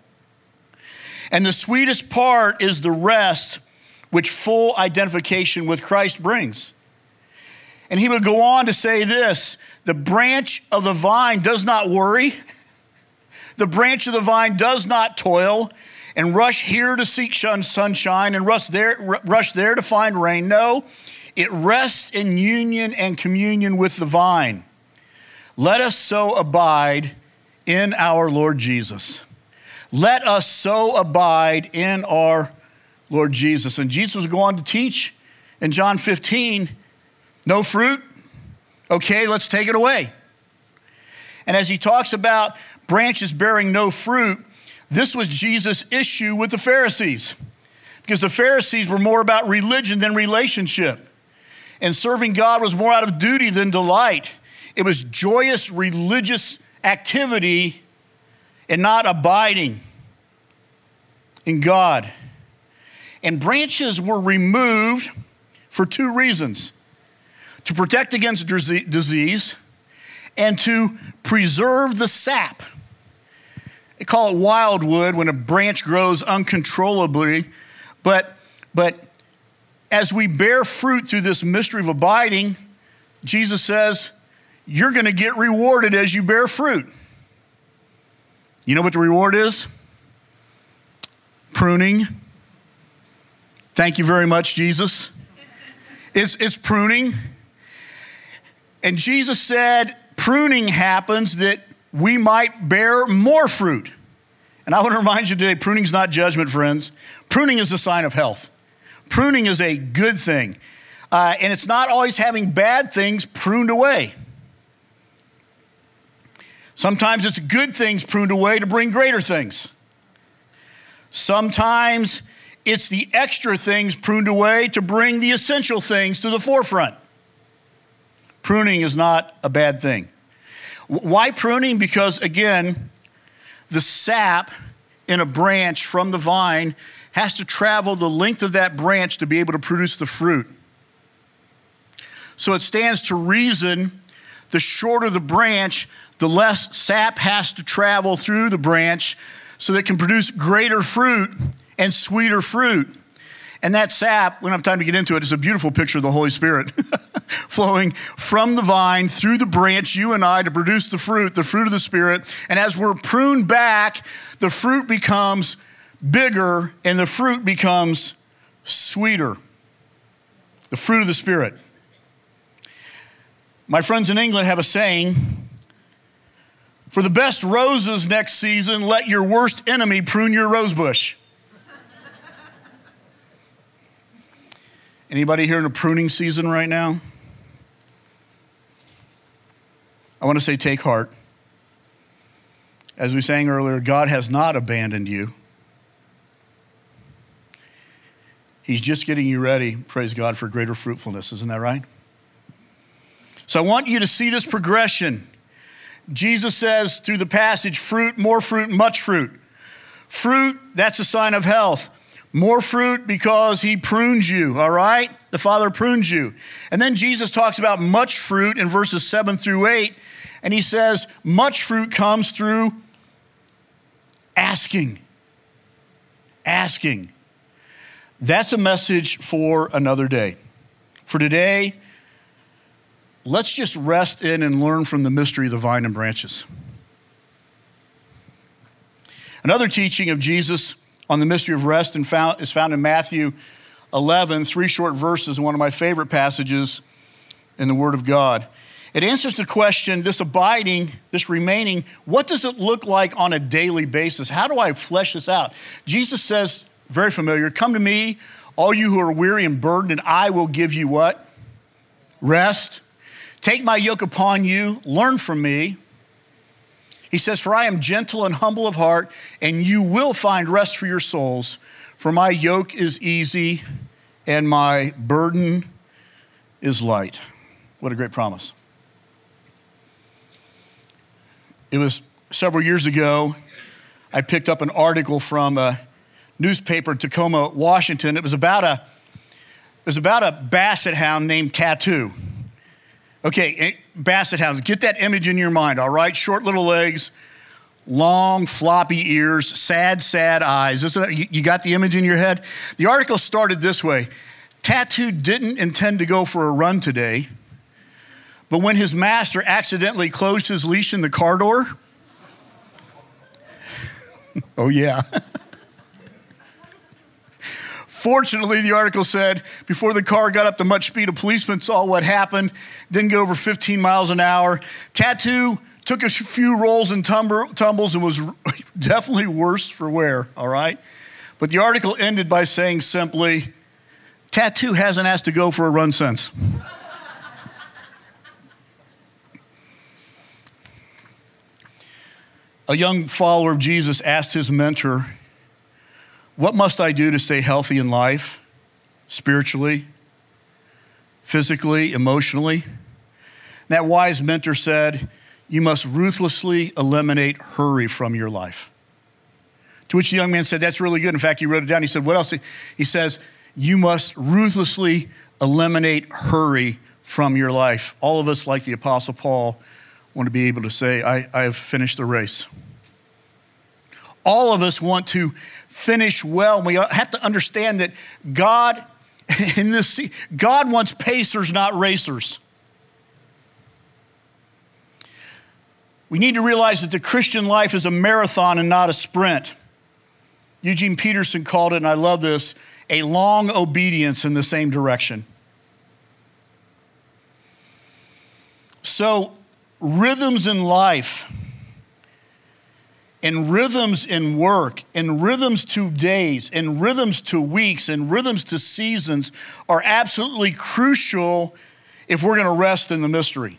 And 1.32 1.46
the 1.46 1.54
sweetest 1.54 2.10
part 2.10 2.62
is 2.62 2.82
the 2.82 2.92
rest 2.92 3.60
which 4.10 4.30
full 4.30 4.76
identification 4.78 5.66
with 5.66 5.82
Christ 5.82 6.22
brings. 6.22 6.74
And 7.92 8.00
he 8.00 8.08
would 8.08 8.24
go 8.24 8.42
on 8.42 8.68
to 8.68 8.74
say 8.74 9.04
this 9.04 9.58
the 9.84 9.94
branch 9.94 10.64
of 10.72 10.86
the 10.86 10.94
vine 10.94 11.42
does 11.42 11.66
not 11.66 11.90
worry, 11.90 12.34
the 13.58 13.68
branch 13.68 14.08
of 14.08 14.14
the 14.14 14.22
vine 14.22 14.56
does 14.56 14.88
not 14.88 15.18
toil 15.18 15.70
and 16.16 16.34
rush 16.34 16.64
here 16.64 16.96
to 16.96 17.06
seek 17.06 17.36
sunshine 17.36 18.34
and 18.34 18.46
rush 18.46 18.68
there, 18.68 18.96
rush 19.26 19.52
there 19.52 19.76
to 19.76 19.82
find 19.82 20.20
rain. 20.20 20.48
No, 20.48 20.86
it 21.36 21.52
rests 21.52 22.12
in 22.12 22.38
union 22.38 22.94
and 22.94 23.18
communion 23.18 23.76
with 23.76 23.98
the 23.98 24.06
vine. 24.06 24.64
Let 25.58 25.82
us 25.82 25.98
so 25.98 26.38
abide 26.38 27.12
in 27.66 27.94
our 27.94 28.30
Lord 28.30 28.58
Jesus. 28.58 29.26
Let 29.92 30.26
us 30.26 30.48
so 30.48 30.96
abide 30.96 31.70
in 31.74 32.06
our 32.06 32.52
Lord 33.10 33.34
Jesus. 33.34 33.78
And 33.78 33.92
Jesus 33.92 34.16
was 34.16 34.28
going 34.28 34.56
to 34.56 34.64
teach 34.64 35.14
in 35.60 35.72
John 35.72 35.98
15 35.98 36.70
no 37.46 37.64
fruit? 37.64 38.04
Okay, 38.90 39.28
let's 39.28 39.48
take 39.48 39.68
it 39.68 39.76
away. 39.76 40.12
And 41.48 41.58
as 41.58 41.70
he 41.70 41.78
talks 41.78 42.14
about 42.14 42.56
branches 42.88 43.32
bearing 43.32 43.72
no 43.72 43.90
fruit, 43.92 44.46
this 44.90 45.16
was 45.16 45.28
Jesus' 45.28 45.86
issue 45.92 46.36
with 46.36 46.52
the 46.52 46.58
Pharisees 46.58 47.36
because 48.02 48.20
the 48.20 48.30
Pharisees 48.30 48.90
were 48.90 49.00
more 49.00 49.22
about 49.22 49.48
religion 49.48 50.00
than 50.00 50.14
relationship 50.14 51.08
and 51.82 51.96
serving 51.96 52.34
God 52.34 52.62
was 52.62 52.76
more 52.76 52.92
out 52.92 53.04
of 53.04 53.18
duty 53.18 53.50
than 53.50 53.72
delight. 53.72 54.32
It 54.76 54.84
was 54.84 55.04
joyous 55.04 55.72
religious 55.72 56.60
activity 56.84 57.82
and 58.70 58.82
not 58.82 59.06
abiding 59.08 59.80
in 61.46 61.60
God. 61.60 62.10
And 63.24 63.40
branches 63.40 64.00
were 64.00 64.20
removed 64.20 65.10
for 65.70 65.86
two 65.86 66.16
reasons 66.16 66.74
to 67.72 67.76
protect 67.76 68.14
against 68.14 68.48
disease 68.48 69.56
and 70.38 70.58
to 70.60 70.98
preserve 71.24 71.98
the 71.98 72.08
sap. 72.08 72.64
They 73.98 74.06
call 74.06 74.36
it 74.36 74.40
wildwood 74.40 75.16
when 75.16 75.28
a 75.28 75.34
branch 75.34 75.84
grows 75.84 76.22
uncontrollably, 76.22 77.46
but, 78.04 78.36
but 78.74 78.96
as 79.92 80.12
we 80.12 80.28
bear 80.28 80.64
fruit 80.64 81.08
through 81.08 81.22
this 81.22 81.44
mystery 81.44 81.82
of 81.82 81.88
abiding, 81.88 82.58
Jesus 83.24 83.64
says, 83.64 84.12
you're 84.66 84.92
going 84.92 85.06
to 85.06 85.12
get 85.12 85.38
rewarded 85.38 85.94
as 85.94 86.14
you 86.14 86.24
bear 86.24 86.48
fruit. 86.48 86.88
You 88.66 88.76
know 88.76 88.82
what 88.82 88.94
the 88.94 89.00
reward 89.00 89.36
is? 89.36 89.68
pruning. 91.54 92.08
Thank 93.76 94.00
you 94.00 94.06
very 94.06 94.26
much, 94.26 94.56
Jesus. 94.56 95.12
It's, 96.16 96.36
it's 96.38 96.58
pruning. 96.58 97.14
And 98.84 98.98
Jesus 98.98 99.40
said, 99.42 99.96
pruning 100.16 100.68
happens 100.68 101.38
that 101.38 101.60
we 101.94 102.18
might 102.18 102.68
bear 102.68 103.06
more 103.08 103.48
fruit. 103.48 103.94
And 104.66 104.76
I 104.76 104.82
want 104.82 104.94
to 104.94 105.00
remind 105.00 105.30
you 105.30 105.36
today 105.36 105.56
pruning 105.56 105.84
is 105.84 105.92
not 105.92 106.10
judgment, 106.10 106.50
friends. 106.50 106.92
Pruning 107.30 107.58
is 107.58 107.72
a 107.72 107.78
sign 107.78 108.06
of 108.06 108.14
health. 108.14 108.50
Pruning 109.10 109.46
is 109.46 109.60
a 109.60 109.76
good 109.76 110.18
thing. 110.18 110.58
Uh, 111.12 111.34
and 111.42 111.52
it's 111.52 111.68
not 111.68 111.90
always 111.90 112.18
having 112.18 112.52
bad 112.52 112.94
things 112.94 113.26
pruned 113.26 113.70
away. 113.70 114.14
Sometimes 116.76 117.26
it's 117.26 117.40
good 117.40 117.76
things 117.76 118.04
pruned 118.04 118.32
away 118.32 118.60
to 118.60 118.66
bring 118.66 118.92
greater 118.92 119.22
things. 119.22 119.74
Sometimes 121.10 122.24
it's 122.64 122.88
the 122.90 123.10
extra 123.14 123.58
things 123.58 123.96
pruned 123.96 124.28
away 124.28 124.68
to 124.70 124.82
bring 124.82 125.20
the 125.20 125.32
essential 125.32 125.82
things 125.82 126.22
to 126.22 126.30
the 126.30 126.40
forefront. 126.40 126.96
Pruning 128.42 128.82
is 128.82 128.96
not 128.96 129.36
a 129.44 129.50
bad 129.50 129.80
thing. 129.80 130.08
Why 130.88 131.32
pruning? 131.32 131.78
Because 131.78 132.20
again, 132.20 132.90
the 133.70 133.82
sap 133.82 134.52
in 135.08 135.20
a 135.20 135.26
branch 135.26 135.86
from 135.86 136.12
the 136.12 136.18
vine 136.18 136.76
has 137.14 137.34
to 137.36 137.46
travel 137.46 137.96
the 137.96 138.10
length 138.10 138.44
of 138.44 138.54
that 138.54 138.76
branch 138.76 139.18
to 139.18 139.28
be 139.28 139.40
able 139.40 139.54
to 139.54 139.60
produce 139.60 139.96
the 139.96 140.06
fruit. 140.06 140.48
So 142.38 142.54
it 142.54 142.62
stands 142.62 143.04
to 143.04 143.16
reason 143.16 143.92
the 144.52 144.60
shorter 144.60 145.10
the 145.10 145.20
branch, 145.20 145.88
the 146.20 146.30
less 146.30 146.76
sap 146.76 147.18
has 147.20 147.54
to 147.54 147.64
travel 147.64 148.18
through 148.18 148.50
the 148.50 148.58
branch 148.58 149.18
so 149.58 149.74
that 149.74 149.80
it 149.80 149.86
can 149.86 149.98
produce 149.98 150.32
greater 150.32 150.82
fruit 150.82 151.32
and 151.78 151.94
sweeter 151.94 152.42
fruit. 152.42 152.96
And 153.64 153.76
that 153.76 153.92
sap, 153.92 154.42
we 154.42 154.48
don't 154.48 154.54
have 154.54 154.64
time 154.64 154.80
to 154.80 154.86
get 154.86 154.96
into 154.96 155.16
it, 155.16 155.24
is 155.24 155.32
a 155.32 155.38
beautiful 155.38 155.72
picture 155.72 156.00
of 156.00 156.04
the 156.04 156.12
Holy 156.12 156.32
Spirit 156.32 156.72
flowing 157.28 157.92
from 157.92 158.56
the 158.56 158.64
vine 158.64 159.08
through 159.08 159.38
the 159.38 159.46
branch, 159.46 159.96
you 159.96 160.14
and 160.14 160.26
I, 160.26 160.42
to 160.42 160.50
produce 160.50 160.88
the 160.88 160.98
fruit, 160.98 161.36
the 161.36 161.44
fruit 161.44 161.66
of 161.66 161.72
the 161.72 161.80
Spirit. 161.80 162.34
And 162.50 162.58
as 162.58 162.76
we're 162.76 162.96
pruned 162.96 163.48
back, 163.48 164.06
the 164.40 164.50
fruit 164.50 164.88
becomes 164.88 165.58
bigger 166.10 166.74
and 166.84 166.98
the 166.98 167.06
fruit 167.06 167.46
becomes 167.46 168.16
sweeter. 168.64 169.38
The 170.70 170.78
fruit 170.78 171.02
of 171.02 171.08
the 171.08 171.14
Spirit. 171.14 171.54
My 173.68 173.82
friends 173.82 174.10
in 174.10 174.18
England 174.18 174.48
have 174.48 174.60
a 174.60 174.64
saying 174.64 175.16
for 176.92 177.02
the 177.02 177.10
best 177.10 177.44
roses 177.44 178.06
next 178.08 178.34
season, 178.34 178.82
let 178.82 179.08
your 179.08 179.24
worst 179.24 179.68
enemy 179.70 180.02
prune 180.02 180.34
your 180.34 180.52
rose 180.52 180.74
Anybody 185.12 185.46
here 185.46 185.60
in 185.60 185.66
a 185.66 185.70
pruning 185.70 186.08
season 186.08 186.48
right 186.48 186.70
now? 186.70 187.02
I 190.22 190.26
want 190.26 190.38
to 190.38 190.44
say, 190.44 190.56
take 190.56 190.80
heart. 190.82 191.12
As 192.98 193.14
we 193.14 193.20
sang 193.20 193.50
earlier, 193.50 193.82
God 193.82 194.08
has 194.08 194.30
not 194.30 194.56
abandoned 194.56 195.10
you. 195.10 195.34
He's 198.64 198.80
just 198.80 199.06
getting 199.06 199.28
you 199.28 199.42
ready, 199.42 199.76
praise 199.76 200.14
God, 200.14 200.38
for 200.38 200.48
greater 200.48 200.74
fruitfulness. 200.74 201.34
Isn't 201.34 201.50
that 201.50 201.60
right? 201.60 201.84
So 203.48 203.60
I 203.62 203.68
want 203.68 203.88
you 203.88 204.00
to 204.00 204.08
see 204.08 204.30
this 204.30 204.46
progression. 204.46 205.28
Jesus 206.14 206.56
says 206.56 207.02
through 207.02 207.18
the 207.18 207.26
passage 207.26 207.80
fruit, 207.80 208.18
more 208.18 208.40
fruit, 208.40 208.70
much 208.70 209.02
fruit. 209.02 209.32
Fruit, 210.08 210.58
that's 210.74 211.00
a 211.00 211.06
sign 211.06 211.34
of 211.34 211.44
health. 211.44 211.90
More 212.34 212.62
fruit 212.62 213.06
because 213.06 213.62
he 213.62 213.76
prunes 213.76 214.30
you, 214.30 214.60
all 214.60 214.72
right? 214.72 215.10
The 215.32 215.38
Father 215.38 215.70
prunes 215.70 216.10
you. 216.10 216.34
And 216.72 216.82
then 216.82 216.96
Jesus 216.96 217.30
talks 217.30 217.60
about 217.60 217.82
much 217.82 218.20
fruit 218.20 218.58
in 218.58 218.68
verses 218.70 219.08
7 219.08 219.36
through 219.38 219.68
8, 219.68 219.94
and 220.44 220.54
he 220.54 220.62
says, 220.62 221.08
much 221.24 221.64
fruit 221.64 221.92
comes 221.92 222.32
through 222.32 222.72
asking. 224.38 225.00
Asking. 226.46 227.12
That's 228.22 228.54
a 228.54 228.58
message 228.58 229.18
for 229.18 229.70
another 229.74 230.08
day. 230.08 230.38
For 231.06 231.20
today, 231.20 231.76
let's 233.26 233.54
just 233.54 233.76
rest 233.76 234.24
in 234.24 234.42
and 234.42 234.62
learn 234.62 234.86
from 234.86 235.04
the 235.04 235.12
mystery 235.12 235.48
of 235.48 235.52
the 235.52 235.58
vine 235.58 235.84
and 235.84 235.94
branches. 235.94 236.46
Another 239.44 239.68
teaching 239.68 240.10
of 240.10 240.20
Jesus 240.20 240.76
on 241.12 241.20
the 241.20 241.26
mystery 241.26 241.54
of 241.54 241.66
rest 241.66 241.98
and 241.98 242.08
found, 242.08 242.40
is 242.40 242.54
found 242.54 242.74
in 242.74 242.82
Matthew 242.82 243.34
11, 243.94 244.46
three 244.46 244.70
short 244.70 244.96
verses, 244.96 245.42
one 245.42 245.54
of 245.54 245.60
my 245.60 245.70
favorite 245.70 246.06
passages 246.06 246.82
in 247.58 247.68
the 247.68 247.76
Word 247.76 247.94
of 247.94 248.06
God. 248.06 248.48
It 248.94 249.04
answers 249.04 249.36
the 249.36 249.46
question 249.46 250.04
this 250.04 250.22
abiding, 250.22 250.90
this 251.12 251.30
remaining, 251.30 251.84
what 252.06 252.28
does 252.28 252.46
it 252.46 252.60
look 252.60 252.86
like 252.86 253.20
on 253.20 253.34
a 253.34 253.40
daily 253.40 253.84
basis? 253.84 254.30
How 254.30 254.48
do 254.48 254.58
I 254.58 254.72
flesh 254.72 255.12
this 255.12 255.28
out? 255.28 255.52
Jesus 255.86 256.24
says, 256.24 256.64
very 256.88 257.12
familiar, 257.12 257.50
come 257.50 257.74
to 257.74 257.80
me, 257.80 258.18
all 258.56 258.74
you 258.74 258.90
who 258.90 259.00
are 259.02 259.12
weary 259.12 259.44
and 259.44 259.60
burdened, 259.60 259.92
and 259.92 260.02
I 260.06 260.30
will 260.30 260.48
give 260.48 260.74
you 260.74 260.88
what? 260.88 261.28
Rest. 262.22 262.80
Take 263.42 263.66
my 263.66 263.76
yoke 263.76 264.02
upon 264.02 264.46
you, 264.46 264.80
learn 264.86 265.18
from 265.18 265.42
me. 265.42 265.76
He 267.12 267.18
says, 267.18 267.42
For 267.42 267.54
I 267.54 267.66
am 267.66 267.82
gentle 267.82 268.26
and 268.26 268.34
humble 268.34 268.68
of 268.68 268.76
heart, 268.76 269.12
and 269.42 269.68
you 269.68 269.82
will 269.82 270.14
find 270.14 270.48
rest 270.48 270.78
for 270.78 270.88
your 270.88 271.02
souls. 271.02 271.60
For 271.98 272.12
my 272.12 272.30
yoke 272.30 272.74
is 272.74 273.00
easy 273.02 273.62
and 274.26 274.48
my 274.48 274.94
burden 274.98 275.66
is 276.62 276.82
light. 276.82 277.20
What 277.80 277.92
a 277.92 277.96
great 277.96 278.12
promise. 278.12 278.54
It 281.70 281.78
was 281.78 282.02
several 282.32 282.64
years 282.64 282.86
ago, 282.86 283.36
I 284.14 284.22
picked 284.22 284.50
up 284.50 284.62
an 284.62 284.70
article 284.72 285.20
from 285.20 285.58
a 285.58 285.80
newspaper 286.40 286.96
Tacoma, 286.96 287.50
Washington. 287.50 288.18
It 288.18 288.24
was 288.24 288.34
about 288.34 288.64
a, 288.64 288.74
it 288.74 289.86
was 289.86 289.98
about 289.98 290.24
a 290.24 290.32
basset 290.32 290.94
hound 290.94 291.28
named 291.28 291.54
Tattoo. 291.54 292.12
Okay, 293.24 293.56
eh, 293.58 293.72
basset 293.96 294.40
hounds, 294.40 294.62
get 294.62 294.82
that 294.82 295.02
image 295.02 295.28
in 295.28 295.38
your 295.38 295.52
mind, 295.52 295.80
all 295.80 295.90
right? 295.90 296.16
Short 296.16 296.44
little 296.44 296.66
legs, 296.66 297.12
long 297.86 298.48
floppy 298.48 299.14
ears, 299.14 299.48
sad, 299.48 300.02
sad 300.02 300.42
eyes. 300.42 300.84
Is 300.84 300.96
that, 300.96 301.14
you 301.32 301.44
got 301.44 301.62
the 301.62 301.74
image 301.74 301.96
in 301.96 302.04
your 302.04 302.18
head? 302.18 302.44
The 302.78 302.88
article 302.88 303.18
started 303.18 303.62
this 303.62 303.84
way 303.84 304.08
Tattoo 304.64 305.12
didn't 305.12 305.60
intend 305.60 306.00
to 306.00 306.06
go 306.06 306.26
for 306.26 306.48
a 306.48 306.52
run 306.52 306.80
today, 306.80 307.28
but 308.50 308.62
when 308.62 308.76
his 308.76 308.94
master 308.94 309.44
accidentally 309.46 310.10
closed 310.10 310.48
his 310.48 310.66
leash 310.66 310.94
in 310.94 311.02
the 311.02 311.10
car 311.10 311.38
door, 311.38 311.66
oh 314.58 314.70
yeah. 314.70 315.02
Fortunately, 318.02 318.62
the 318.62 318.72
article 318.72 319.04
said 319.04 319.44
before 319.68 319.94
the 319.94 320.02
car 320.02 320.32
got 320.32 320.48
up 320.48 320.58
to 320.58 320.64
much 320.64 320.88
speed, 320.88 321.08
a 321.08 321.14
policeman 321.14 321.62
saw 321.62 321.86
what 321.86 322.02
happened, 322.02 322.52
didn't 322.92 323.12
go 323.12 323.22
over 323.22 323.36
15 323.36 323.80
miles 323.80 324.10
an 324.10 324.20
hour. 324.20 324.60
Tattoo 324.94 325.60
took 325.86 326.02
a 326.02 326.10
few 326.10 326.60
rolls 326.60 326.90
and 326.90 327.06
tumbles 327.06 327.94
and 327.94 328.04
was 328.04 328.20
definitely 328.80 329.28
worse 329.28 329.70
for 329.70 329.88
wear, 329.88 330.28
all 330.36 330.48
right? 330.48 330.80
But 331.38 331.52
the 331.52 331.60
article 331.60 331.96
ended 332.00 332.28
by 332.28 332.46
saying 332.46 332.82
simply, 332.82 333.54
Tattoo 334.32 334.74
hasn't 334.74 335.06
asked 335.06 335.26
to 335.26 335.32
go 335.32 335.52
for 335.52 335.68
a 335.68 335.70
run 335.70 335.92
since. 335.92 336.32
a 342.68 342.76
young 342.76 343.06
follower 343.06 343.52
of 343.52 343.60
Jesus 343.60 344.02
asked 344.02 344.34
his 344.34 344.50
mentor, 344.50 345.06
what 346.36 346.56
must 346.56 346.80
I 346.80 346.92
do 346.92 347.12
to 347.12 347.20
stay 347.20 347.42
healthy 347.42 347.78
in 347.78 347.90
life, 347.90 348.46
spiritually, 349.08 349.86
physically, 351.22 351.94
emotionally? 351.94 352.64
That 353.68 353.86
wise 353.86 354.22
mentor 354.22 354.56
said, 354.56 355.10
You 355.50 355.62
must 355.62 355.86
ruthlessly 355.86 356.74
eliminate 356.78 357.42
hurry 357.42 357.88
from 357.88 358.16
your 358.16 358.30
life. 358.30 358.72
To 359.90 359.98
which 359.98 360.12
the 360.12 360.18
young 360.18 360.32
man 360.32 360.44
said, 360.44 360.62
That's 360.62 360.82
really 360.82 361.00
good. 361.00 361.14
In 361.14 361.20
fact, 361.20 361.40
he 361.40 361.46
wrote 361.46 361.64
it 361.64 361.68
down. 361.68 361.82
He 361.82 361.88
said, 361.88 362.06
What 362.06 362.16
else? 362.16 362.34
He 362.78 362.86
says, 362.86 363.20
You 363.56 363.78
must 363.78 364.16
ruthlessly 364.18 365.10
eliminate 365.42 366.12
hurry 366.12 366.80
from 367.02 367.36
your 367.36 367.52
life. 367.52 367.96
All 368.00 368.20
of 368.20 368.28
us, 368.28 368.48
like 368.48 368.64
the 368.64 368.74
Apostle 368.74 369.14
Paul, 369.14 369.60
want 370.14 370.28
to 370.28 370.32
be 370.32 370.48
able 370.48 370.62
to 370.64 370.70
say, 370.70 371.02
I, 371.02 371.28
I 371.34 371.44
have 371.44 371.56
finished 371.56 371.98
the 371.98 372.06
race. 372.06 372.48
All 374.24 374.54
of 374.54 374.62
us 374.62 374.82
want 374.82 375.08
to 375.08 375.30
finish 375.68 376.24
well. 376.24 376.62
We 376.62 376.76
have 376.76 377.10
to 377.12 377.24
understand 377.24 377.80
that 377.80 377.92
God 378.32 378.86
in 379.58 379.72
this 379.72 380.00
God 380.36 380.72
wants 380.72 380.94
pacers, 380.94 381.52
not 381.52 381.74
racers. 381.74 382.40
We 386.10 386.20
need 386.20 386.36
to 386.36 386.42
realize 386.42 386.82
that 386.82 386.92
the 386.92 387.00
Christian 387.00 387.46
life 387.46 387.74
is 387.74 387.86
a 387.86 387.92
marathon 387.92 388.60
and 388.60 388.68
not 388.68 388.90
a 388.90 388.94
sprint. 388.94 389.54
Eugene 390.62 390.98
Peterson 390.98 391.46
called 391.46 391.72
it, 391.72 391.78
and 391.78 391.88
I 391.88 391.94
love 391.94 392.22
this, 392.22 392.54
a 392.90 393.04
long 393.04 393.50
obedience 393.50 394.26
in 394.26 394.34
the 394.34 394.44
same 394.44 394.70
direction. 394.70 395.26
So, 398.84 399.32
rhythms 399.80 400.48
in 400.48 400.64
life, 400.64 401.32
and 403.24 403.52
rhythms 403.52 404.06
in 404.06 404.38
work, 404.38 404.84
and 404.96 405.22
rhythms 405.22 405.64
to 405.66 405.92
days, 405.92 406.50
and 406.52 406.82
rhythms 406.82 407.22
to 407.22 407.40
weeks, 407.40 407.88
and 407.88 408.12
rhythms 408.12 408.44
to 408.46 408.58
seasons 408.58 409.32
are 409.70 409.82
absolutely 409.84 410.52
crucial 410.52 411.56
if 412.08 412.24
we're 412.24 412.36
going 412.36 412.48
to 412.48 412.60
rest 412.60 412.92
in 412.92 413.02
the 413.02 413.08
mystery. 413.08 413.58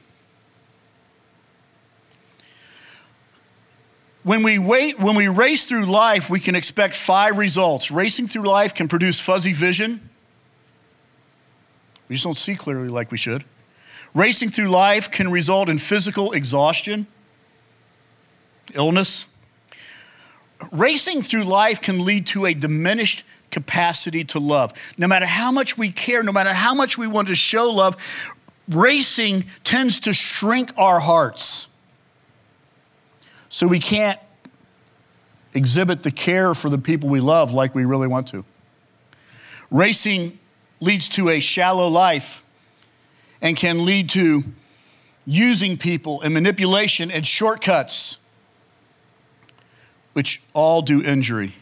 When 4.24 4.42
we 4.42 4.58
wait, 4.58 5.00
when 5.00 5.16
we 5.16 5.28
race 5.28 5.64
through 5.64 5.86
life, 5.86 6.30
we 6.30 6.38
can 6.38 6.54
expect 6.54 6.94
five 6.94 7.38
results. 7.38 7.90
Racing 7.90 8.28
through 8.28 8.44
life 8.44 8.74
can 8.74 8.86
produce 8.86 9.20
fuzzy 9.20 9.52
vision. 9.52 10.08
We 12.08 12.16
just 12.16 12.24
don't 12.24 12.36
see 12.36 12.54
clearly 12.54 12.88
like 12.88 13.10
we 13.10 13.18
should. 13.18 13.44
Racing 14.14 14.50
through 14.50 14.68
life 14.68 15.10
can 15.10 15.30
result 15.30 15.68
in 15.68 15.78
physical 15.78 16.32
exhaustion, 16.32 17.06
illness. 18.74 19.26
Racing 20.70 21.22
through 21.22 21.44
life 21.44 21.80
can 21.80 22.04
lead 22.04 22.26
to 22.28 22.46
a 22.46 22.54
diminished 22.54 23.24
capacity 23.50 24.24
to 24.24 24.38
love. 24.38 24.72
No 24.96 25.06
matter 25.06 25.26
how 25.26 25.52
much 25.52 25.76
we 25.76 25.90
care, 25.90 26.22
no 26.22 26.32
matter 26.32 26.52
how 26.52 26.74
much 26.74 26.96
we 26.96 27.06
want 27.06 27.28
to 27.28 27.34
show 27.34 27.70
love, 27.70 27.96
racing 28.68 29.44
tends 29.64 30.00
to 30.00 30.14
shrink 30.14 30.72
our 30.78 31.00
hearts. 31.00 31.68
So 33.48 33.66
we 33.66 33.78
can't 33.78 34.18
exhibit 35.54 36.02
the 36.02 36.10
care 36.10 36.54
for 36.54 36.70
the 36.70 36.78
people 36.78 37.08
we 37.08 37.20
love 37.20 37.52
like 37.52 37.74
we 37.74 37.84
really 37.84 38.08
want 38.08 38.28
to. 38.28 38.44
Racing 39.70 40.38
leads 40.80 41.08
to 41.10 41.28
a 41.28 41.40
shallow 41.40 41.88
life 41.88 42.42
and 43.42 43.56
can 43.56 43.84
lead 43.84 44.08
to 44.10 44.42
using 45.26 45.76
people 45.76 46.22
and 46.22 46.32
manipulation 46.34 47.10
and 47.10 47.26
shortcuts, 47.26 48.18
which 50.12 50.42
all 50.52 50.82
do 50.82 51.02
injury. 51.02 51.54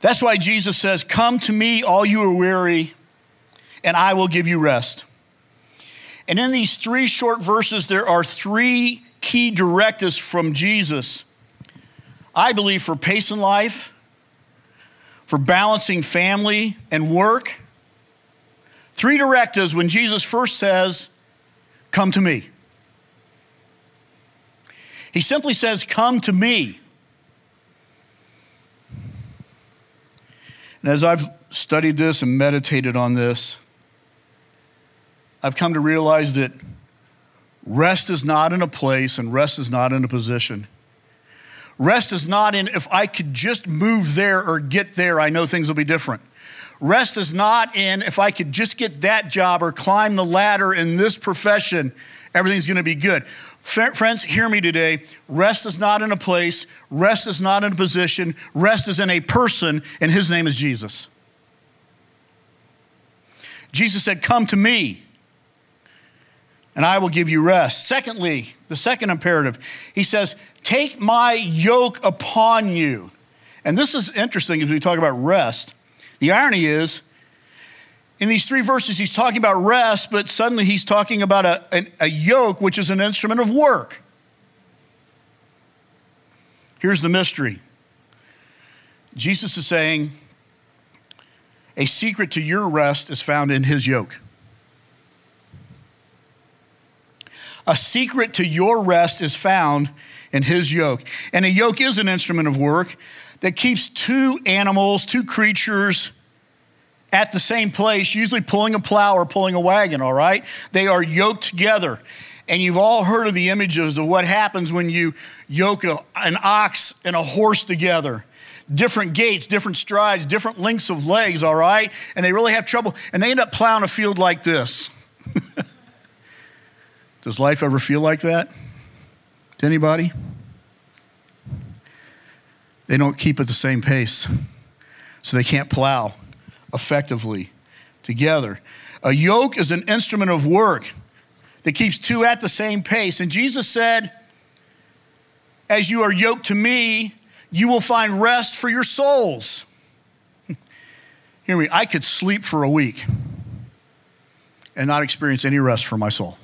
That's 0.00 0.22
why 0.22 0.36
Jesus 0.36 0.76
says, 0.76 1.04
Come 1.04 1.38
to 1.40 1.52
me, 1.52 1.82
all 1.82 2.04
you 2.04 2.22
are 2.22 2.34
weary, 2.34 2.94
and 3.84 3.96
I 3.96 4.14
will 4.14 4.28
give 4.28 4.46
you 4.48 4.58
rest. 4.58 5.04
And 6.28 6.38
in 6.38 6.50
these 6.50 6.76
three 6.76 7.06
short 7.06 7.42
verses, 7.42 7.86
there 7.86 8.08
are 8.08 8.24
three 8.24 9.04
key 9.20 9.50
directives 9.50 10.16
from 10.16 10.52
Jesus. 10.52 11.24
I 12.34 12.52
believe 12.52 12.82
for 12.82 12.96
pace 12.96 13.30
in 13.30 13.38
life, 13.38 13.92
for 15.26 15.38
balancing 15.38 16.02
family 16.02 16.76
and 16.90 17.14
work, 17.14 17.60
Three 18.94 19.18
directives 19.18 19.74
when 19.74 19.88
Jesus 19.88 20.22
first 20.22 20.58
says, 20.58 21.08
Come 21.90 22.10
to 22.12 22.20
me. 22.20 22.48
He 25.12 25.20
simply 25.20 25.54
says, 25.54 25.84
Come 25.84 26.20
to 26.22 26.32
me. 26.32 26.80
And 30.82 30.90
as 30.90 31.04
I've 31.04 31.30
studied 31.50 31.96
this 31.96 32.22
and 32.22 32.36
meditated 32.36 32.96
on 32.96 33.14
this, 33.14 33.56
I've 35.42 35.54
come 35.54 35.74
to 35.74 35.80
realize 35.80 36.34
that 36.34 36.52
rest 37.66 38.10
is 38.10 38.24
not 38.24 38.52
in 38.52 38.62
a 38.62 38.68
place 38.68 39.18
and 39.18 39.32
rest 39.32 39.58
is 39.58 39.70
not 39.70 39.92
in 39.92 40.02
a 40.04 40.08
position. 40.08 40.66
Rest 41.78 42.12
is 42.12 42.28
not 42.28 42.54
in 42.54 42.68
if 42.68 42.88
I 42.92 43.06
could 43.06 43.34
just 43.34 43.66
move 43.66 44.14
there 44.14 44.42
or 44.42 44.58
get 44.60 44.94
there, 44.94 45.20
I 45.20 45.30
know 45.30 45.46
things 45.46 45.68
will 45.68 45.74
be 45.74 45.84
different. 45.84 46.22
Rest 46.80 47.16
is 47.16 47.32
not 47.32 47.76
in 47.76 48.02
if 48.02 48.18
I 48.18 48.30
could 48.30 48.50
just 48.50 48.76
get 48.76 49.02
that 49.02 49.28
job 49.28 49.62
or 49.62 49.72
climb 49.72 50.16
the 50.16 50.24
ladder 50.24 50.72
in 50.72 50.96
this 50.96 51.16
profession, 51.16 51.92
everything's 52.34 52.66
going 52.66 52.76
to 52.76 52.82
be 52.82 52.96
good. 52.96 53.24
Friends, 53.62 54.24
hear 54.24 54.48
me 54.48 54.60
today. 54.60 55.04
Rest 55.28 55.66
is 55.66 55.78
not 55.78 56.02
in 56.02 56.10
a 56.10 56.16
place, 56.16 56.66
rest 56.90 57.28
is 57.28 57.40
not 57.40 57.62
in 57.62 57.72
a 57.72 57.76
position, 57.76 58.34
rest 58.54 58.88
is 58.88 58.98
in 58.98 59.08
a 59.08 59.20
person, 59.20 59.82
and 60.00 60.10
his 60.10 60.30
name 60.30 60.48
is 60.48 60.56
Jesus. 60.56 61.08
Jesus 63.70 64.02
said, 64.02 64.20
Come 64.20 64.46
to 64.48 64.56
me, 64.56 65.04
and 66.74 66.84
I 66.84 66.98
will 66.98 67.08
give 67.08 67.28
you 67.28 67.40
rest. 67.40 67.86
Secondly, 67.86 68.54
the 68.68 68.76
second 68.76 69.10
imperative, 69.10 69.58
he 69.94 70.02
says, 70.02 70.34
Take 70.64 71.00
my 71.00 71.32
yoke 71.34 72.04
upon 72.04 72.74
you. 72.74 73.12
And 73.64 73.78
this 73.78 73.94
is 73.94 74.10
interesting 74.10 74.60
as 74.60 74.70
we 74.70 74.80
talk 74.80 74.98
about 74.98 75.12
rest. 75.12 75.74
The 76.18 76.32
irony 76.32 76.64
is, 76.64 77.02
in 78.22 78.28
these 78.28 78.46
three 78.46 78.60
verses, 78.60 78.98
he's 78.98 79.10
talking 79.10 79.38
about 79.38 79.64
rest, 79.64 80.12
but 80.12 80.28
suddenly 80.28 80.64
he's 80.64 80.84
talking 80.84 81.22
about 81.22 81.44
a, 81.44 81.64
a, 81.72 81.86
a 82.02 82.06
yoke, 82.06 82.60
which 82.60 82.78
is 82.78 82.88
an 82.88 83.00
instrument 83.00 83.40
of 83.40 83.52
work. 83.52 84.00
Here's 86.78 87.02
the 87.02 87.08
mystery 87.08 87.58
Jesus 89.16 89.56
is 89.56 89.66
saying, 89.66 90.12
a 91.76 91.84
secret 91.84 92.30
to 92.32 92.40
your 92.40 92.70
rest 92.70 93.10
is 93.10 93.20
found 93.20 93.50
in 93.50 93.64
his 93.64 93.88
yoke. 93.88 94.20
A 97.66 97.74
secret 97.74 98.34
to 98.34 98.46
your 98.46 98.84
rest 98.84 99.20
is 99.20 99.34
found 99.34 99.90
in 100.30 100.44
his 100.44 100.72
yoke. 100.72 101.02
And 101.32 101.44
a 101.44 101.50
yoke 101.50 101.80
is 101.80 101.98
an 101.98 102.06
instrument 102.06 102.46
of 102.46 102.56
work 102.56 102.94
that 103.40 103.56
keeps 103.56 103.88
two 103.88 104.38
animals, 104.46 105.06
two 105.06 105.24
creatures 105.24 106.12
at 107.12 107.30
the 107.30 107.38
same 107.38 107.70
place, 107.70 108.14
usually 108.14 108.40
pulling 108.40 108.74
a 108.74 108.80
plow 108.80 109.14
or 109.14 109.26
pulling 109.26 109.54
a 109.54 109.60
wagon, 109.60 110.00
all 110.00 110.14
right? 110.14 110.44
They 110.72 110.86
are 110.86 111.02
yoked 111.02 111.44
together. 111.44 112.00
And 112.48 112.60
you've 112.60 112.78
all 112.78 113.04
heard 113.04 113.26
of 113.26 113.34
the 113.34 113.50
images 113.50 113.98
of 113.98 114.08
what 114.08 114.24
happens 114.24 114.72
when 114.72 114.88
you 114.90 115.14
yoke 115.46 115.84
a, 115.84 115.98
an 116.16 116.36
ox 116.42 116.94
and 117.04 117.14
a 117.14 117.22
horse 117.22 117.64
together. 117.64 118.24
Different 118.72 119.12
gaits, 119.12 119.46
different 119.46 119.76
strides, 119.76 120.24
different 120.24 120.58
lengths 120.58 120.88
of 120.88 121.06
legs, 121.06 121.42
all 121.42 121.54
right? 121.54 121.92
And 122.16 122.24
they 122.24 122.32
really 122.32 122.52
have 122.54 122.64
trouble. 122.64 122.94
And 123.12 123.22
they 123.22 123.30
end 123.30 123.40
up 123.40 123.52
plowing 123.52 123.84
a 123.84 123.88
field 123.88 124.18
like 124.18 124.42
this. 124.42 124.88
Does 127.22 127.38
life 127.38 127.62
ever 127.62 127.78
feel 127.78 128.00
like 128.00 128.20
that? 128.20 128.48
To 129.58 129.66
anybody? 129.66 130.12
they 132.88 132.96
don't 132.98 133.16
keep 133.16 133.40
at 133.40 133.46
the 133.46 133.54
same 133.54 133.80
pace. 133.80 134.28
So 135.22 135.36
they 135.36 135.44
can't 135.44 135.70
plow 135.70 136.14
effectively 136.72 137.50
together. 138.02 138.60
A 139.02 139.12
yoke 139.12 139.58
is 139.58 139.70
an 139.70 139.82
instrument 139.88 140.30
of 140.30 140.46
work 140.46 140.92
that 141.62 141.72
keeps 141.72 141.98
two 141.98 142.24
at 142.24 142.40
the 142.40 142.48
same 142.48 142.82
pace. 142.82 143.20
And 143.20 143.30
Jesus 143.30 143.68
said, 143.68 144.12
As 145.68 145.90
you 145.90 146.02
are 146.02 146.12
yoked 146.12 146.46
to 146.46 146.54
me, 146.54 147.14
you 147.50 147.68
will 147.68 147.80
find 147.80 148.20
rest 148.20 148.56
for 148.56 148.68
your 148.68 148.84
souls. 148.84 149.64
Hear 151.44 151.58
me, 151.58 151.68
I 151.70 151.84
could 151.84 152.04
sleep 152.04 152.44
for 152.44 152.62
a 152.62 152.70
week 152.70 153.04
and 154.74 154.86
not 154.86 155.02
experience 155.02 155.44
any 155.44 155.58
rest 155.58 155.86
for 155.86 155.98
my 155.98 156.08
soul. 156.08 156.38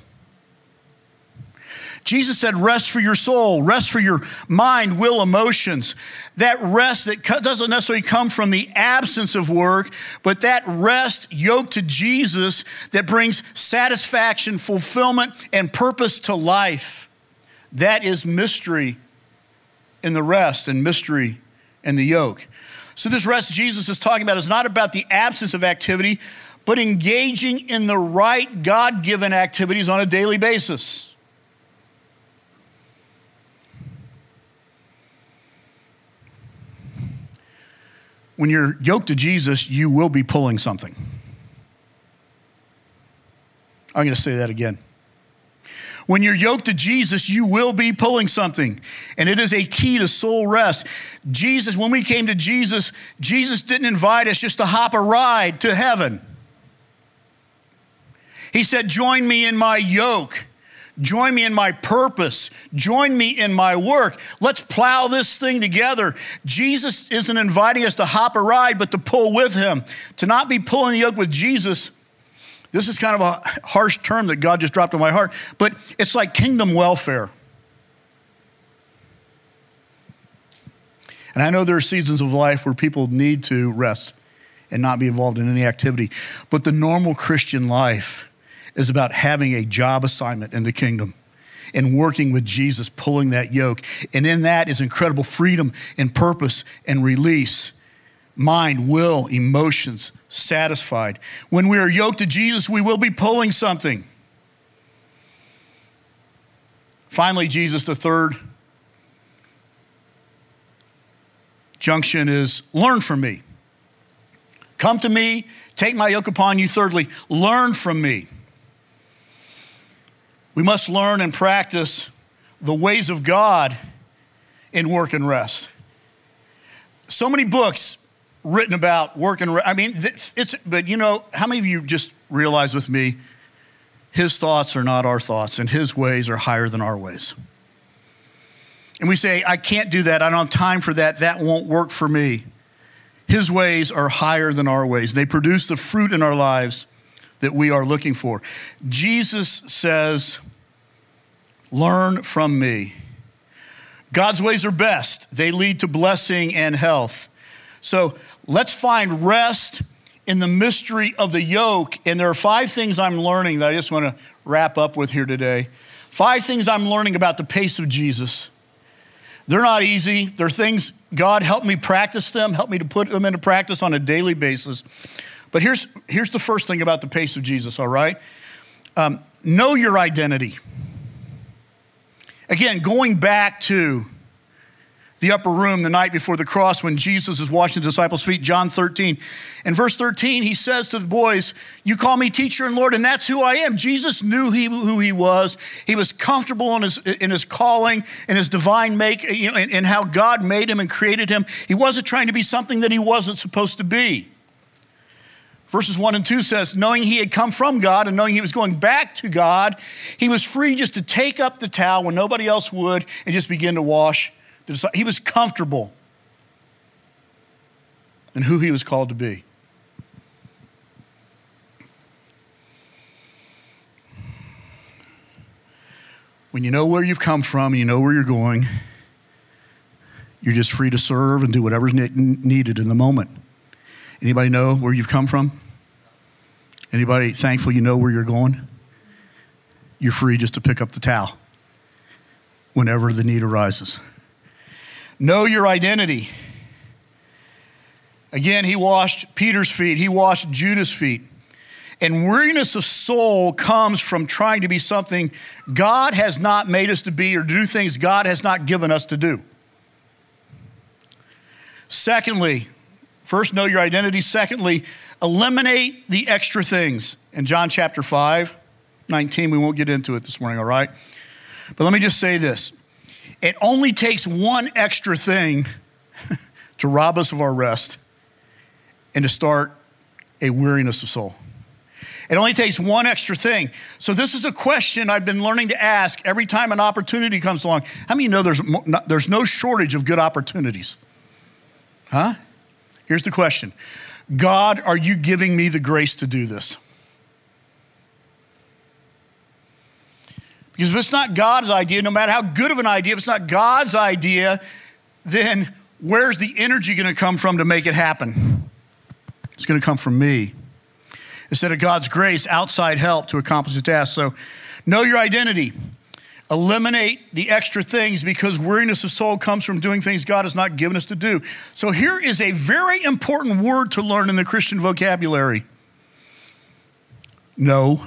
Jesus 2.09 2.39
said, 2.39 2.55
rest 2.55 2.89
for 2.89 2.99
your 2.99 3.13
soul, 3.13 3.61
rest 3.61 3.91
for 3.91 3.99
your 3.99 4.21
mind, 4.47 4.99
will, 4.99 5.21
emotions. 5.21 5.95
That 6.37 6.57
rest 6.59 7.05
that 7.05 7.21
doesn't 7.23 7.69
necessarily 7.69 8.01
come 8.01 8.31
from 8.31 8.49
the 8.49 8.67
absence 8.73 9.35
of 9.35 9.51
work, 9.51 9.91
but 10.23 10.41
that 10.41 10.63
rest 10.65 11.31
yoked 11.31 11.73
to 11.73 11.83
Jesus 11.83 12.65
that 12.93 13.05
brings 13.05 13.43
satisfaction, 13.53 14.57
fulfillment, 14.57 15.35
and 15.53 15.71
purpose 15.71 16.19
to 16.21 16.33
life. 16.33 17.11
That 17.73 18.03
is 18.03 18.25
mystery 18.25 18.97
in 20.01 20.13
the 20.13 20.23
rest 20.23 20.67
and 20.67 20.83
mystery 20.83 21.37
in 21.83 21.95
the 21.95 22.05
yoke. 22.05 22.47
So, 22.95 23.09
this 23.09 23.27
rest 23.27 23.53
Jesus 23.53 23.87
is 23.87 23.99
talking 23.99 24.23
about 24.23 24.37
is 24.37 24.49
not 24.49 24.65
about 24.65 24.93
the 24.93 25.05
absence 25.11 25.53
of 25.53 25.63
activity, 25.63 26.19
but 26.65 26.79
engaging 26.79 27.69
in 27.69 27.85
the 27.85 27.99
right 27.99 28.63
God 28.63 29.03
given 29.03 29.31
activities 29.31 29.89
on 29.89 29.99
a 29.99 30.07
daily 30.07 30.39
basis. 30.39 31.08
When 38.39 38.49
you're 38.49 38.77
yoked 38.81 39.07
to 39.07 39.15
Jesus, 39.15 39.69
you 39.69 39.89
will 39.89 40.07
be 40.07 40.23
pulling 40.23 40.59
something. 40.59 40.95
I'm 43.93 44.05
going 44.05 44.15
to 44.15 44.21
say 44.21 44.37
that 44.37 44.49
again. 44.49 44.77
When 46.07 46.23
you're 46.23 46.33
yoked 46.33 46.63
to 46.67 46.73
Jesus, 46.73 47.29
you 47.29 47.45
will 47.45 47.73
be 47.73 47.91
pulling 47.91 48.29
something. 48.29 48.79
And 49.17 49.27
it 49.27 49.39
is 49.39 49.53
a 49.53 49.65
key 49.65 49.97
to 49.97 50.07
soul 50.07 50.47
rest. 50.47 50.87
Jesus, 51.29 51.75
when 51.75 51.91
we 51.91 52.01
came 52.01 52.27
to 52.27 52.33
Jesus, 52.33 52.93
Jesus 53.19 53.61
didn't 53.61 53.87
invite 53.87 54.29
us 54.29 54.39
just 54.39 54.59
to 54.59 54.65
hop 54.65 54.93
a 54.93 55.01
ride 55.01 55.59
to 55.59 55.75
heaven. 55.75 56.21
He 58.53 58.63
said, 58.63 58.87
Join 58.87 59.27
me 59.27 59.49
in 59.49 59.57
my 59.57 59.75
yoke. 59.75 60.45
Join 61.01 61.33
me 61.33 61.45
in 61.45 61.53
my 61.53 61.71
purpose. 61.71 62.51
Join 62.73 63.17
me 63.17 63.29
in 63.29 63.53
my 63.53 63.75
work. 63.75 64.19
Let's 64.41 64.61
plow 64.61 65.07
this 65.07 65.37
thing 65.37 65.61
together. 65.61 66.15
Jesus 66.45 67.09
isn't 67.09 67.37
inviting 67.37 67.85
us 67.85 67.95
to 67.95 68.05
hop 68.05 68.35
a 68.35 68.41
ride, 68.41 68.77
but 68.77 68.91
to 68.91 68.97
pull 68.97 69.33
with 69.33 69.55
him. 69.55 69.83
To 70.17 70.25
not 70.25 70.49
be 70.49 70.59
pulling 70.59 70.93
the 70.93 70.99
yoke 70.99 71.15
with 71.15 71.31
Jesus. 71.31 71.91
This 72.71 72.87
is 72.87 72.99
kind 72.99 73.15
of 73.15 73.21
a 73.21 73.41
harsh 73.67 73.97
term 73.97 74.27
that 74.27 74.37
God 74.37 74.61
just 74.61 74.73
dropped 74.73 74.93
in 74.93 74.99
my 74.99 75.11
heart, 75.11 75.33
but 75.57 75.73
it's 75.97 76.13
like 76.13 76.33
kingdom 76.33 76.73
welfare. 76.73 77.31
And 81.33 81.43
I 81.43 81.49
know 81.49 81.63
there 81.63 81.77
are 81.77 81.81
seasons 81.81 82.21
of 82.21 82.33
life 82.33 82.65
where 82.65 82.75
people 82.75 83.07
need 83.07 83.43
to 83.45 83.71
rest 83.73 84.13
and 84.71 84.81
not 84.81 84.99
be 84.99 85.07
involved 85.07 85.37
in 85.37 85.49
any 85.49 85.65
activity. 85.65 86.11
But 86.49 86.63
the 86.63 86.71
normal 86.71 87.15
Christian 87.15 87.67
life 87.67 88.28
is 88.75 88.89
about 88.89 89.11
having 89.11 89.53
a 89.53 89.63
job 89.63 90.03
assignment 90.03 90.53
in 90.53 90.63
the 90.63 90.71
kingdom 90.71 91.13
and 91.73 91.97
working 91.97 92.31
with 92.31 92.45
Jesus, 92.45 92.89
pulling 92.89 93.29
that 93.31 93.53
yoke. 93.53 93.81
And 94.13 94.25
in 94.25 94.43
that 94.43 94.69
is 94.69 94.81
incredible 94.81 95.23
freedom 95.23 95.73
and 95.97 96.13
purpose 96.13 96.63
and 96.87 97.03
release. 97.03 97.73
Mind, 98.35 98.87
will, 98.89 99.27
emotions 99.27 100.11
satisfied. 100.29 101.19
When 101.49 101.67
we 101.67 101.77
are 101.77 101.89
yoked 101.89 102.19
to 102.19 102.25
Jesus, 102.25 102.69
we 102.69 102.81
will 102.81 102.97
be 102.97 103.09
pulling 103.09 103.51
something. 103.51 104.05
Finally, 107.07 107.47
Jesus, 107.47 107.83
the 107.83 107.95
third 107.95 108.35
junction 111.79 112.29
is 112.29 112.61
learn 112.73 113.01
from 113.01 113.21
me. 113.21 113.41
Come 114.77 114.99
to 114.99 115.09
me, 115.09 115.45
take 115.75 115.95
my 115.95 116.07
yoke 116.07 116.27
upon 116.27 116.59
you. 116.59 116.67
Thirdly, 116.67 117.09
learn 117.27 117.73
from 117.73 118.01
me. 118.01 118.27
We 120.59 120.63
must 120.63 120.89
learn 120.89 121.21
and 121.21 121.33
practice 121.33 122.09
the 122.59 122.73
ways 122.73 123.09
of 123.09 123.23
God 123.23 123.77
in 124.73 124.89
work 124.89 125.13
and 125.13 125.25
rest. 125.25 125.69
So 127.07 127.29
many 127.29 127.45
books 127.45 127.97
written 128.43 128.73
about 128.73 129.17
work 129.17 129.39
and 129.39 129.55
rest. 129.55 129.65
I 129.65 129.73
mean, 129.73 129.93
it's, 129.95 130.57
but 130.65 130.85
you 130.89 130.97
know, 130.97 131.23
how 131.33 131.47
many 131.47 131.59
of 131.59 131.65
you 131.65 131.81
just 131.83 132.11
realize 132.29 132.75
with 132.75 132.89
me, 132.89 133.15
his 134.11 134.37
thoughts 134.37 134.75
are 134.75 134.83
not 134.83 135.05
our 135.05 135.21
thoughts, 135.21 135.59
and 135.59 135.69
his 135.69 135.95
ways 135.95 136.29
are 136.29 136.35
higher 136.35 136.67
than 136.67 136.81
our 136.81 136.97
ways? 136.97 137.35
And 138.99 139.07
we 139.07 139.15
say, 139.15 139.41
I 139.47 139.55
can't 139.55 139.89
do 139.89 140.03
that. 140.03 140.21
I 140.21 140.29
don't 140.29 140.39
have 140.39 140.49
time 140.49 140.81
for 140.81 140.93
that. 140.95 141.19
That 141.19 141.39
won't 141.39 141.67
work 141.67 141.89
for 141.89 142.09
me. 142.09 142.43
His 143.29 143.49
ways 143.49 143.93
are 143.93 144.09
higher 144.09 144.51
than 144.51 144.67
our 144.67 144.85
ways. 144.85 145.13
They 145.13 145.25
produce 145.25 145.67
the 145.67 145.77
fruit 145.77 146.11
in 146.11 146.21
our 146.21 146.35
lives 146.35 146.85
that 147.39 147.53
we 147.53 147.71
are 147.71 147.85
looking 147.85 148.13
for. 148.13 148.41
Jesus 148.89 149.63
says, 149.67 150.39
Learn 151.71 152.23
from 152.23 152.57
me. 152.57 152.93
God's 154.11 154.41
ways 154.41 154.65
are 154.65 154.71
best, 154.71 155.29
they 155.35 155.51
lead 155.51 155.81
to 155.81 155.87
blessing 155.87 156.55
and 156.55 156.75
health. 156.75 157.29
So 157.81 158.15
let's 158.47 158.73
find 158.73 159.25
rest 159.25 159.83
in 160.25 160.39
the 160.39 160.47
mystery 160.47 161.15
of 161.17 161.31
the 161.31 161.41
yoke. 161.41 161.97
And 162.05 162.19
there 162.19 162.29
are 162.29 162.35
five 162.35 162.71
things 162.71 162.99
I'm 162.99 163.17
learning 163.17 163.59
that 163.59 163.69
I 163.69 163.73
just 163.73 163.91
want 163.91 164.05
to 164.05 164.23
wrap 164.45 164.77
up 164.77 164.97
with 164.97 165.11
here 165.11 165.25
today. 165.25 165.69
Five 166.09 166.43
things 166.43 166.67
I'm 166.67 166.87
learning 166.87 167.15
about 167.15 167.37
the 167.37 167.43
pace 167.43 167.79
of 167.79 167.87
Jesus. 167.87 168.49
They're 169.47 169.61
not 169.61 169.81
easy. 169.81 170.25
They're 170.25 170.49
things, 170.49 170.93
God, 171.15 171.41
help 171.41 171.63
me 171.63 171.75
practice 171.75 172.31
them, 172.31 172.53
help 172.53 172.69
me 172.69 172.77
to 172.77 172.85
put 172.85 173.09
them 173.09 173.25
into 173.25 173.39
practice 173.39 173.81
on 173.81 173.93
a 173.93 173.99
daily 173.99 174.33
basis. 174.33 174.83
But 175.51 175.63
here's, 175.63 175.87
here's 176.07 176.29
the 176.29 176.39
first 176.39 176.67
thing 176.67 176.81
about 176.81 177.01
the 177.01 177.07
pace 177.07 177.35
of 177.35 177.41
Jesus, 177.41 177.79
all 177.79 177.87
right? 177.87 178.17
Um, 178.95 179.23
know 179.43 179.73
your 179.73 179.97
identity. 179.97 180.57
Again, 182.49 182.79
going 182.79 183.15
back 183.15 183.59
to 183.61 184.05
the 185.19 185.31
upper 185.33 185.51
room 185.51 185.83
the 185.83 185.89
night 185.89 186.11
before 186.11 186.37
the 186.37 186.45
cross 186.45 186.83
when 186.83 186.97
Jesus 186.97 187.39
is 187.39 187.51
washing 187.51 187.81
the 187.81 187.89
disciples' 187.89 188.23
feet, 188.23 188.41
John 188.41 188.69
13. 188.69 189.17
In 189.65 189.73
verse 189.73 189.97
13, 189.97 190.43
he 190.43 190.53
says 190.53 190.89
to 190.89 190.99
the 190.99 191.07
boys, 191.07 191.53
You 191.83 191.97
call 191.97 192.17
me 192.17 192.29
teacher 192.29 192.65
and 192.65 192.75
Lord, 192.75 192.93
and 192.93 193.03
that's 193.03 193.27
who 193.27 193.43
I 193.43 193.55
am. 193.55 193.75
Jesus 193.75 194.23
knew 194.23 194.51
he, 194.51 194.65
who 194.65 194.99
he 194.99 195.11
was. 195.11 195.57
He 195.85 195.95
was 195.95 196.11
comfortable 196.11 196.75
in 196.77 196.83
his, 196.83 196.97
in 196.97 197.31
his 197.31 197.45
calling, 197.45 198.03
in 198.27 198.37
his 198.37 198.49
divine 198.49 198.97
make, 198.97 199.23
you 199.23 199.51
know, 199.51 199.57
in 199.57 199.83
how 199.83 200.05
God 200.05 200.43
made 200.43 200.69
him 200.69 200.79
and 200.79 200.89
created 200.89 201.29
him. 201.29 201.45
He 201.67 201.75
wasn't 201.75 202.07
trying 202.07 202.27
to 202.27 202.33
be 202.33 202.41
something 202.41 202.79
that 202.79 202.91
he 202.91 202.99
wasn't 202.99 203.37
supposed 203.37 203.77
to 203.79 203.83
be. 203.83 204.29
Verses 205.69 205.97
1 205.99 206.15
and 206.15 206.25
2 206.25 206.41
says, 206.41 206.75
knowing 206.75 207.03
he 207.03 207.17
had 207.17 207.31
come 207.31 207.51
from 207.51 207.79
God 207.79 208.07
and 208.07 208.17
knowing 208.17 208.33
he 208.33 208.41
was 208.41 208.51
going 208.51 208.75
back 208.79 209.13
to 209.15 209.29
God, 209.29 209.79
he 210.17 210.27
was 210.27 210.43
free 210.43 210.73
just 210.73 210.95
to 210.95 211.01
take 211.03 211.39
up 211.39 211.59
the 211.59 211.67
towel 211.67 212.03
when 212.03 212.15
nobody 212.15 212.47
else 212.47 212.73
would 212.73 213.05
and 213.25 213.33
just 213.33 213.47
begin 213.47 213.75
to 213.75 213.81
wash 213.81 214.33
he 214.93 215.03
was 215.03 215.17
comfortable 215.17 215.91
in 218.35 218.43
who 218.43 218.59
he 218.59 218.71
was 218.71 218.83
called 218.83 219.09
to 219.09 219.15
be. 219.15 219.43
When 226.51 226.63
you 226.63 226.71
know 226.71 226.85
where 226.85 227.03
you've 227.03 227.19
come 227.19 227.41
from, 227.41 227.73
and 227.73 227.79
you 227.79 227.85
know 227.85 227.99
where 227.99 228.13
you're 228.13 228.23
going, 228.23 228.67
you're 230.41 230.53
just 230.53 230.71
free 230.71 230.89
to 230.89 230.97
serve 230.97 231.43
and 231.43 231.53
do 231.53 231.61
whatever's 231.61 231.93
needed 231.93 232.79
in 232.79 232.87
the 232.87 232.95
moment. 232.95 233.29
Anybody 234.21 234.49
know 234.49 234.75
where 234.75 234.93
you've 234.93 235.07
come 235.07 235.27
from? 235.27 235.51
Anybody 236.91 237.31
thankful 237.31 237.71
you 237.71 237.81
know 237.81 237.97
where 237.97 238.11
you're 238.11 238.23
going? 238.23 238.67
You're 239.99 240.11
free 240.11 240.37
just 240.37 240.55
to 240.55 240.61
pick 240.61 240.81
up 240.81 240.91
the 240.91 240.99
towel 240.99 241.37
whenever 242.73 243.13
the 243.13 243.23
need 243.23 243.43
arises. 243.43 243.99
Know 245.19 245.45
your 245.45 245.67
identity. 245.67 246.29
Again, 248.31 248.63
he 248.65 248.75
washed 248.75 249.33
Peter's 249.35 249.71
feet, 249.71 249.97
he 249.97 250.09
washed 250.09 250.49
Judas' 250.51 250.91
feet. 250.91 251.21
And 252.01 252.25
weariness 252.25 252.75
of 252.75 252.85
soul 252.85 253.51
comes 253.51 253.99
from 253.99 254.25
trying 254.25 254.61
to 254.61 254.69
be 254.69 254.79
something 254.79 255.31
God 255.73 256.13
has 256.13 256.39
not 256.39 256.69
made 256.69 256.89
us 256.89 257.01
to 257.03 257.11
be 257.11 257.35
or 257.35 257.41
to 257.41 257.47
do 257.47 257.65
things 257.65 257.97
God 257.97 258.25
has 258.25 258.41
not 258.41 258.65
given 258.65 258.89
us 258.89 259.05
to 259.07 259.17
do. 259.17 259.43
Secondly, 261.89 262.69
first, 263.29 263.53
know 263.53 263.65
your 263.65 263.79
identity. 263.79 264.21
Secondly, 264.21 264.83
eliminate 265.21 266.07
the 266.09 266.27
extra 266.27 266.63
things. 266.63 267.15
In 267.31 267.45
John 267.45 267.69
chapter 267.69 268.01
5, 268.01 268.55
19, 269.07 269.51
we 269.51 269.57
won't 269.57 269.77
get 269.77 269.87
into 269.87 270.15
it 270.15 270.23
this 270.23 270.41
morning, 270.41 270.57
all 270.57 270.65
right? 270.65 270.89
But 271.75 271.83
let 271.83 271.93
me 271.93 271.99
just 271.99 272.19
say 272.19 272.37
this 272.37 272.73
it 273.41 273.55
only 273.61 273.93
takes 273.93 274.25
one 274.25 274.71
extra 274.75 275.15
thing 275.15 275.67
to 276.79 276.87
rob 276.87 277.17
us 277.17 277.31
of 277.31 277.39
our 277.39 277.53
rest 277.53 277.99
and 279.13 279.23
to 279.23 279.29
start 279.29 279.73
a 280.41 280.49
weariness 280.49 281.03
of 281.03 281.09
soul. 281.09 281.35
It 282.29 282.35
only 282.35 282.53
takes 282.53 282.79
one 282.79 283.05
extra 283.05 283.35
thing. 283.35 283.69
So, 283.99 284.13
this 284.13 284.33
is 284.33 284.45
a 284.45 284.51
question 284.51 285.09
I've 285.09 285.25
been 285.25 285.43
learning 285.43 285.69
to 285.69 285.81
ask 285.81 286.19
every 286.25 286.47
time 286.47 286.71
an 286.71 286.79
opportunity 286.79 287.39
comes 287.39 287.63
along. 287.63 287.83
How 288.07 288.15
many 288.15 288.27
know 288.27 288.41
there's, 288.41 288.61
there's 289.05 289.29
no 289.29 289.45
shortage 289.45 289.93
of 289.93 290.05
good 290.05 290.19
opportunities? 290.19 290.97
Huh? 292.11 292.33
Here's 293.09 293.23
the 293.23 293.31
question 293.31 293.73
God, 294.33 294.79
are 294.85 294.95
you 294.95 295.17
giving 295.17 295.57
me 295.57 295.67
the 295.67 295.81
grace 295.81 296.15
to 296.17 296.27
do 296.27 296.45
this? 296.45 296.77
Because 300.71 300.93
if 300.93 300.99
it's 300.99 301.11
not 301.11 301.33
God's 301.33 301.69
idea, 301.69 302.01
no 302.01 302.11
matter 302.11 302.31
how 302.31 302.41
good 302.41 302.71
of 302.71 302.77
an 302.77 302.87
idea, 302.87 303.11
if 303.11 303.17
it's 303.17 303.27
not 303.27 303.47
God's 303.47 303.95
idea, 303.95 304.61
then 305.25 305.73
where's 305.99 306.37
the 306.37 306.53
energy 306.55 306.95
going 306.95 307.13
to 307.13 307.19
come 307.19 307.35
from 307.35 307.57
to 307.57 307.65
make 307.65 307.85
it 307.85 307.93
happen? 307.93 308.69
It's 309.55 309.65
going 309.65 309.77
to 309.77 309.85
come 309.85 309.97
from 309.97 310.17
me. 310.17 310.53
Instead 311.49 311.73
of 311.73 311.79
God's 311.79 312.07
grace, 312.07 312.47
outside 312.47 312.97
help 312.97 313.27
to 313.29 313.37
accomplish 313.39 313.75
the 313.75 313.81
task. 313.81 314.13
So 314.13 314.33
know 314.85 315.01
your 315.01 315.17
identity. 315.17 315.73
Eliminate 316.51 317.33
the 317.33 317.51
extra 317.51 317.83
things 317.83 318.23
because 318.23 318.59
weariness 318.59 319.03
of 319.03 319.11
soul 319.11 319.37
comes 319.37 319.63
from 319.63 319.79
doing 319.79 320.01
things 320.01 320.25
God 320.25 320.45
has 320.45 320.55
not 320.55 320.77
given 320.77 320.97
us 320.97 321.05
to 321.05 321.15
do. 321.15 321.41
So 321.75 321.91
here 321.91 322.19
is 322.19 322.41
a 322.41 322.51
very 322.51 323.03
important 323.03 323.61
word 323.61 323.91
to 323.91 324.01
learn 324.01 324.29
in 324.29 324.35
the 324.35 324.45
Christian 324.45 324.79
vocabulary. 324.79 325.63
No. 327.55 328.03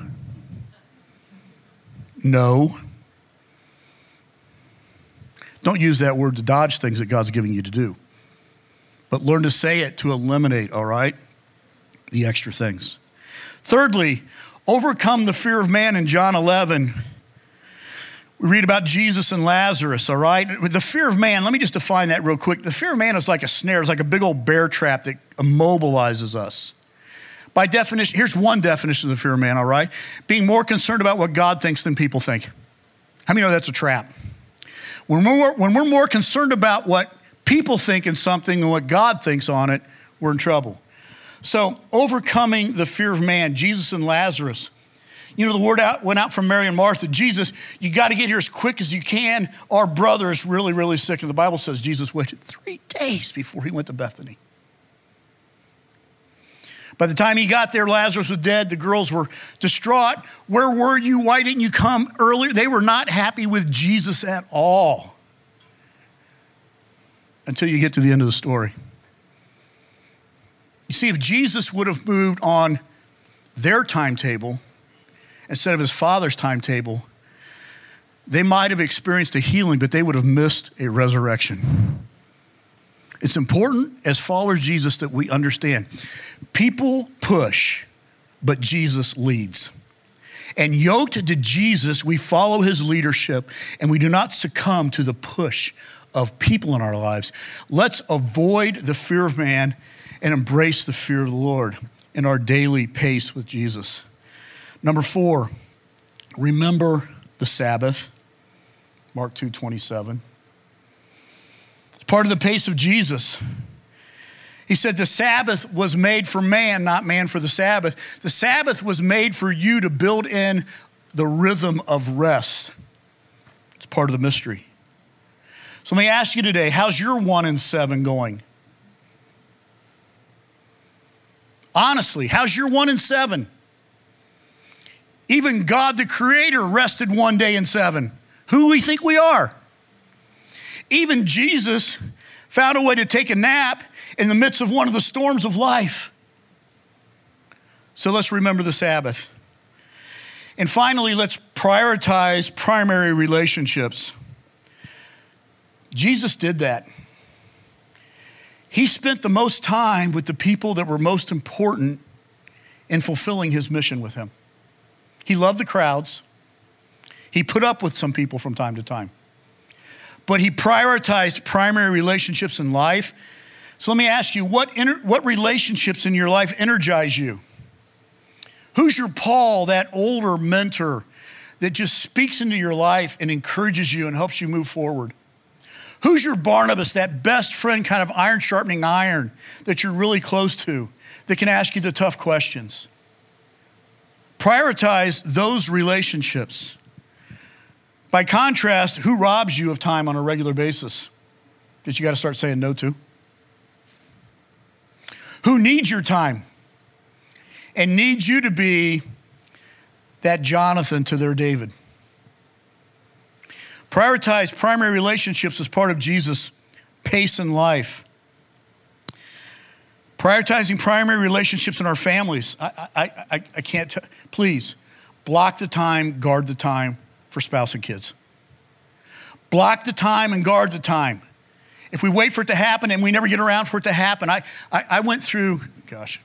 No. 2.24 2.76
Don't 5.62 5.80
use 5.80 6.00
that 6.00 6.16
word 6.16 6.36
to 6.36 6.42
dodge 6.42 6.78
things 6.78 6.98
that 6.98 7.06
God's 7.06 7.30
giving 7.30 7.52
you 7.54 7.62
to 7.62 7.70
do. 7.70 7.94
But 9.10 9.22
learn 9.22 9.44
to 9.44 9.50
say 9.50 9.80
it 9.80 9.98
to 9.98 10.10
eliminate, 10.10 10.72
all 10.72 10.84
right, 10.84 11.14
the 12.10 12.26
extra 12.26 12.50
things. 12.50 12.98
Thirdly, 13.62 14.22
overcome 14.66 15.26
the 15.26 15.32
fear 15.32 15.60
of 15.60 15.68
man 15.68 15.94
in 15.94 16.06
John 16.06 16.34
11. 16.34 16.94
We 18.42 18.48
read 18.48 18.64
about 18.64 18.82
Jesus 18.82 19.30
and 19.30 19.44
Lazarus, 19.44 20.10
all 20.10 20.16
right? 20.16 20.48
The 20.60 20.80
fear 20.80 21.08
of 21.08 21.16
man, 21.16 21.44
let 21.44 21.52
me 21.52 21.60
just 21.60 21.74
define 21.74 22.08
that 22.08 22.24
real 22.24 22.36
quick. 22.36 22.62
The 22.62 22.72
fear 22.72 22.92
of 22.92 22.98
man 22.98 23.14
is 23.14 23.28
like 23.28 23.44
a 23.44 23.48
snare, 23.48 23.78
it's 23.78 23.88
like 23.88 24.00
a 24.00 24.04
big 24.04 24.24
old 24.24 24.44
bear 24.44 24.66
trap 24.66 25.04
that 25.04 25.16
immobilizes 25.36 26.34
us. 26.34 26.74
By 27.54 27.66
definition, 27.66 28.16
here's 28.16 28.34
one 28.34 28.60
definition 28.60 29.08
of 29.08 29.16
the 29.16 29.20
fear 29.20 29.34
of 29.34 29.38
man, 29.38 29.58
all 29.58 29.64
right? 29.64 29.90
Being 30.26 30.44
more 30.44 30.64
concerned 30.64 31.00
about 31.00 31.18
what 31.18 31.34
God 31.34 31.62
thinks 31.62 31.84
than 31.84 31.94
people 31.94 32.18
think. 32.18 32.48
How 33.26 33.34
many 33.34 33.46
know 33.46 33.50
that's 33.50 33.68
a 33.68 33.72
trap? 33.72 34.12
When 35.06 35.22
we're, 35.24 35.54
when 35.54 35.72
we're 35.72 35.84
more 35.84 36.08
concerned 36.08 36.52
about 36.52 36.86
what 36.86 37.14
people 37.44 37.78
think 37.78 38.08
in 38.08 38.16
something 38.16 38.60
than 38.60 38.70
what 38.70 38.88
God 38.88 39.22
thinks 39.22 39.48
on 39.48 39.70
it, 39.70 39.82
we're 40.18 40.32
in 40.32 40.38
trouble. 40.38 40.80
So, 41.42 41.78
overcoming 41.92 42.72
the 42.72 42.86
fear 42.86 43.12
of 43.12 43.20
man, 43.20 43.54
Jesus 43.54 43.92
and 43.92 44.04
Lazarus. 44.04 44.70
You 45.36 45.46
know, 45.46 45.52
the 45.52 45.64
word 45.64 45.80
out, 45.80 46.04
went 46.04 46.18
out 46.18 46.32
from 46.32 46.48
Mary 46.48 46.66
and 46.66 46.76
Martha 46.76 47.08
Jesus, 47.08 47.52
you 47.80 47.90
got 47.90 48.08
to 48.08 48.14
get 48.14 48.28
here 48.28 48.38
as 48.38 48.48
quick 48.48 48.80
as 48.80 48.92
you 48.92 49.00
can. 49.00 49.48
Our 49.70 49.86
brother 49.86 50.30
is 50.30 50.44
really, 50.44 50.72
really 50.72 50.96
sick. 50.96 51.22
And 51.22 51.30
the 51.30 51.34
Bible 51.34 51.58
says 51.58 51.80
Jesus 51.80 52.14
waited 52.14 52.40
three 52.40 52.80
days 52.88 53.32
before 53.32 53.64
he 53.64 53.70
went 53.70 53.86
to 53.86 53.92
Bethany. 53.92 54.38
By 56.98 57.06
the 57.06 57.14
time 57.14 57.36
he 57.36 57.46
got 57.46 57.72
there, 57.72 57.86
Lazarus 57.86 58.28
was 58.28 58.38
dead. 58.38 58.70
The 58.70 58.76
girls 58.76 59.10
were 59.10 59.26
distraught. 59.58 60.18
Where 60.46 60.70
were 60.70 60.98
you? 60.98 61.22
Why 61.22 61.42
didn't 61.42 61.60
you 61.60 61.70
come 61.70 62.12
earlier? 62.18 62.52
They 62.52 62.68
were 62.68 62.82
not 62.82 63.08
happy 63.08 63.46
with 63.46 63.70
Jesus 63.70 64.24
at 64.24 64.44
all 64.50 65.14
until 67.46 67.68
you 67.68 67.78
get 67.78 67.94
to 67.94 68.00
the 68.00 68.12
end 68.12 68.22
of 68.22 68.26
the 68.26 68.32
story. 68.32 68.74
You 70.88 70.92
see, 70.92 71.08
if 71.08 71.18
Jesus 71.18 71.72
would 71.72 71.86
have 71.86 72.06
moved 72.06 72.38
on 72.42 72.78
their 73.56 73.82
timetable 73.82 74.60
instead 75.52 75.74
of 75.74 75.80
his 75.80 75.92
father's 75.92 76.34
timetable, 76.34 77.04
they 78.26 78.42
might 78.42 78.70
have 78.70 78.80
experienced 78.80 79.34
a 79.34 79.38
healing, 79.38 79.78
but 79.78 79.90
they 79.90 80.02
would 80.02 80.14
have 80.14 80.24
missed 80.24 80.70
a 80.80 80.88
resurrection. 80.88 82.06
It's 83.20 83.36
important 83.36 83.92
as 84.06 84.18
followers 84.18 84.60
of 84.60 84.64
Jesus 84.64 84.96
that 84.96 85.10
we 85.10 85.28
understand 85.28 85.86
people 86.54 87.10
push, 87.20 87.84
but 88.42 88.60
Jesus 88.60 89.18
leads. 89.18 89.70
And 90.56 90.74
yoked 90.74 91.26
to 91.26 91.36
Jesus, 91.36 92.02
we 92.02 92.16
follow 92.16 92.62
his 92.62 92.82
leadership 92.82 93.50
and 93.78 93.90
we 93.90 93.98
do 93.98 94.08
not 94.08 94.32
succumb 94.32 94.88
to 94.92 95.02
the 95.02 95.14
push 95.14 95.74
of 96.14 96.38
people 96.38 96.74
in 96.74 96.80
our 96.80 96.96
lives. 96.96 97.30
Let's 97.70 98.00
avoid 98.08 98.76
the 98.76 98.94
fear 98.94 99.26
of 99.26 99.36
man 99.36 99.76
and 100.22 100.32
embrace 100.32 100.84
the 100.84 100.94
fear 100.94 101.22
of 101.22 101.30
the 101.30 101.36
Lord 101.36 101.76
in 102.14 102.24
our 102.24 102.38
daily 102.38 102.86
pace 102.86 103.34
with 103.34 103.44
Jesus. 103.44 104.02
Number 104.82 105.02
four, 105.02 105.50
remember 106.36 107.08
the 107.38 107.46
Sabbath. 107.46 108.10
Mark 109.14 109.34
2 109.34 109.50
27. 109.50 110.22
It's 111.94 112.04
part 112.04 112.26
of 112.26 112.30
the 112.30 112.36
pace 112.36 112.66
of 112.66 112.76
Jesus. 112.76 113.38
He 114.66 114.74
said 114.74 114.96
the 114.96 115.06
Sabbath 115.06 115.72
was 115.72 115.96
made 115.96 116.26
for 116.26 116.40
man, 116.40 116.82
not 116.82 117.04
man 117.04 117.28
for 117.28 117.38
the 117.40 117.48
Sabbath. 117.48 118.20
The 118.22 118.30
Sabbath 118.30 118.82
was 118.82 119.02
made 119.02 119.36
for 119.36 119.52
you 119.52 119.80
to 119.82 119.90
build 119.90 120.26
in 120.26 120.64
the 121.14 121.26
rhythm 121.26 121.82
of 121.86 122.10
rest. 122.10 122.72
It's 123.76 123.86
part 123.86 124.08
of 124.08 124.12
the 124.12 124.22
mystery. 124.22 124.66
So 125.84 125.94
let 125.94 126.02
me 126.02 126.08
ask 126.08 126.36
you 126.36 126.42
today 126.42 126.70
how's 126.70 126.98
your 126.98 127.20
one 127.20 127.44
in 127.44 127.58
seven 127.58 128.02
going? 128.02 128.42
Honestly, 131.74 132.26
how's 132.26 132.56
your 132.56 132.68
one 132.68 132.88
in 132.88 132.98
seven? 132.98 133.48
Even 135.32 135.64
God 135.64 135.96
the 135.96 136.04
Creator 136.04 136.62
rested 136.62 137.10
one 137.10 137.38
day 137.38 137.56
in 137.56 137.64
seven. 137.64 138.12
Who 138.50 138.68
we 138.68 138.82
think 138.82 139.02
we 139.02 139.16
are? 139.16 139.50
Even 140.90 141.24
Jesus 141.24 141.98
found 142.50 142.76
a 142.76 142.82
way 142.82 142.96
to 142.96 143.06
take 143.06 143.30
a 143.30 143.34
nap 143.34 143.82
in 144.18 144.28
the 144.28 144.34
midst 144.34 144.60
of 144.60 144.70
one 144.70 144.88
of 144.88 144.92
the 144.92 145.00
storms 145.00 145.46
of 145.46 145.56
life. 145.56 146.12
So 147.94 148.10
let's 148.10 148.30
remember 148.30 148.62
the 148.62 148.74
Sabbath. 148.74 149.30
And 150.58 150.68
finally, 150.68 151.14
let's 151.14 151.38
prioritize 151.54 152.54
primary 152.54 153.14
relationships. 153.14 154.12
Jesus 155.94 156.36
did 156.36 156.58
that. 156.58 156.86
He 158.68 158.86
spent 158.86 159.22
the 159.22 159.30
most 159.30 159.64
time 159.64 160.12
with 160.12 160.26
the 160.26 160.34
people 160.34 160.74
that 160.74 160.86
were 160.86 160.98
most 160.98 161.32
important 161.32 162.00
in 162.90 163.00
fulfilling 163.00 163.50
his 163.50 163.70
mission 163.70 164.02
with 164.02 164.12
him. 164.12 164.30
He 165.24 165.36
loved 165.36 165.58
the 165.58 165.64
crowds. 165.64 166.22
He 167.30 167.42
put 167.42 167.64
up 167.64 167.82
with 167.82 167.96
some 167.96 168.12
people 168.12 168.38
from 168.38 168.54
time 168.54 168.76
to 168.76 168.82
time. 168.82 169.10
But 170.26 170.40
he 170.40 170.50
prioritized 170.50 171.44
primary 171.44 171.90
relationships 171.90 172.60
in 172.60 172.72
life. 172.72 173.12
So 173.78 173.90
let 173.90 173.98
me 173.98 174.06
ask 174.06 174.34
you 174.34 174.44
what, 174.44 174.76
inter- 174.76 175.00
what 175.02 175.24
relationships 175.24 176.06
in 176.06 176.14
your 176.14 176.28
life 176.28 176.54
energize 176.58 177.16
you? 177.18 177.40
Who's 178.76 178.96
your 178.96 179.08
Paul, 179.08 179.66
that 179.66 179.88
older 179.92 180.38
mentor 180.38 181.04
that 181.58 181.70
just 181.70 181.98
speaks 181.98 182.40
into 182.40 182.56
your 182.56 182.74
life 182.74 183.16
and 183.20 183.30
encourages 183.30 183.92
you 183.92 184.06
and 184.06 184.16
helps 184.16 184.40
you 184.40 184.48
move 184.48 184.68
forward? 184.68 185.12
Who's 186.02 186.24
your 186.24 186.36
Barnabas, 186.36 186.94
that 186.94 187.22
best 187.22 187.54
friend, 187.54 187.84
kind 187.84 188.02
of 188.02 188.10
iron 188.16 188.40
sharpening 188.40 188.82
iron 188.82 189.30
that 189.64 189.82
you're 189.82 189.92
really 189.92 190.20
close 190.20 190.56
to, 190.56 190.88
that 191.26 191.36
can 191.36 191.48
ask 191.48 191.74
you 191.74 191.80
the 191.80 191.92
tough 191.92 192.18
questions? 192.18 192.88
Prioritize 194.42 195.22
those 195.22 195.70
relationships. 195.70 196.76
By 198.10 198.24
contrast, 198.24 198.96
who 198.96 199.16
robs 199.16 199.56
you 199.56 199.70
of 199.70 199.78
time 199.78 200.08
on 200.08 200.16
a 200.16 200.20
regular 200.20 200.52
basis 200.52 201.10
that 201.84 201.96
you 201.96 202.02
got 202.02 202.10
to 202.10 202.16
start 202.16 202.34
saying 202.34 202.58
no 202.58 202.72
to? 202.72 202.92
Who 205.44 205.60
needs 205.60 205.88
your 205.88 206.02
time 206.02 206.42
and 207.76 207.94
needs 207.94 208.26
you 208.26 208.40
to 208.40 208.50
be 208.50 209.02
that 210.22 210.42
Jonathan 210.42 211.04
to 211.04 211.16
their 211.16 211.36
David? 211.36 211.70
Prioritize 213.92 214.56
primary 214.56 214.90
relationships 214.90 215.60
as 215.60 215.68
part 215.68 215.92
of 215.92 216.00
Jesus' 216.00 216.50
pace 217.04 217.38
in 217.38 217.52
life. 217.52 218.04
Prioritizing 220.22 220.78
primary 220.78 221.18
relationships 221.18 221.80
in 221.80 221.86
our 221.86 221.96
families. 221.96 222.56
I, 222.60 222.88
I, 222.94 223.02
I, 223.32 223.42
I 223.56 223.60
can't, 223.60 223.90
t- 223.90 224.00
please 224.30 224.76
block 225.24 225.58
the 225.58 225.66
time, 225.66 226.20
guard 226.20 226.46
the 226.46 226.54
time 226.54 226.96
for 227.28 227.40
spouse 227.40 227.74
and 227.74 227.82
kids. 227.82 228.14
Block 229.50 229.82
the 229.82 229.92
time 229.92 230.32
and 230.32 230.44
guard 230.44 230.70
the 230.70 230.78
time. 230.78 231.22
If 231.90 232.04
we 232.04 232.08
wait 232.08 232.32
for 232.32 232.42
it 232.42 232.46
to 232.46 232.54
happen 232.54 232.92
and 232.92 233.02
we 233.02 233.10
never 233.10 233.26
get 233.26 233.40
around 233.40 233.66
for 233.66 233.78
it 233.78 233.82
to 233.82 233.92
happen, 233.92 234.30
I, 234.30 234.44
I, 234.70 234.84
I 234.88 235.00
went 235.00 235.24
through, 235.24 235.62
gosh, 235.88 236.20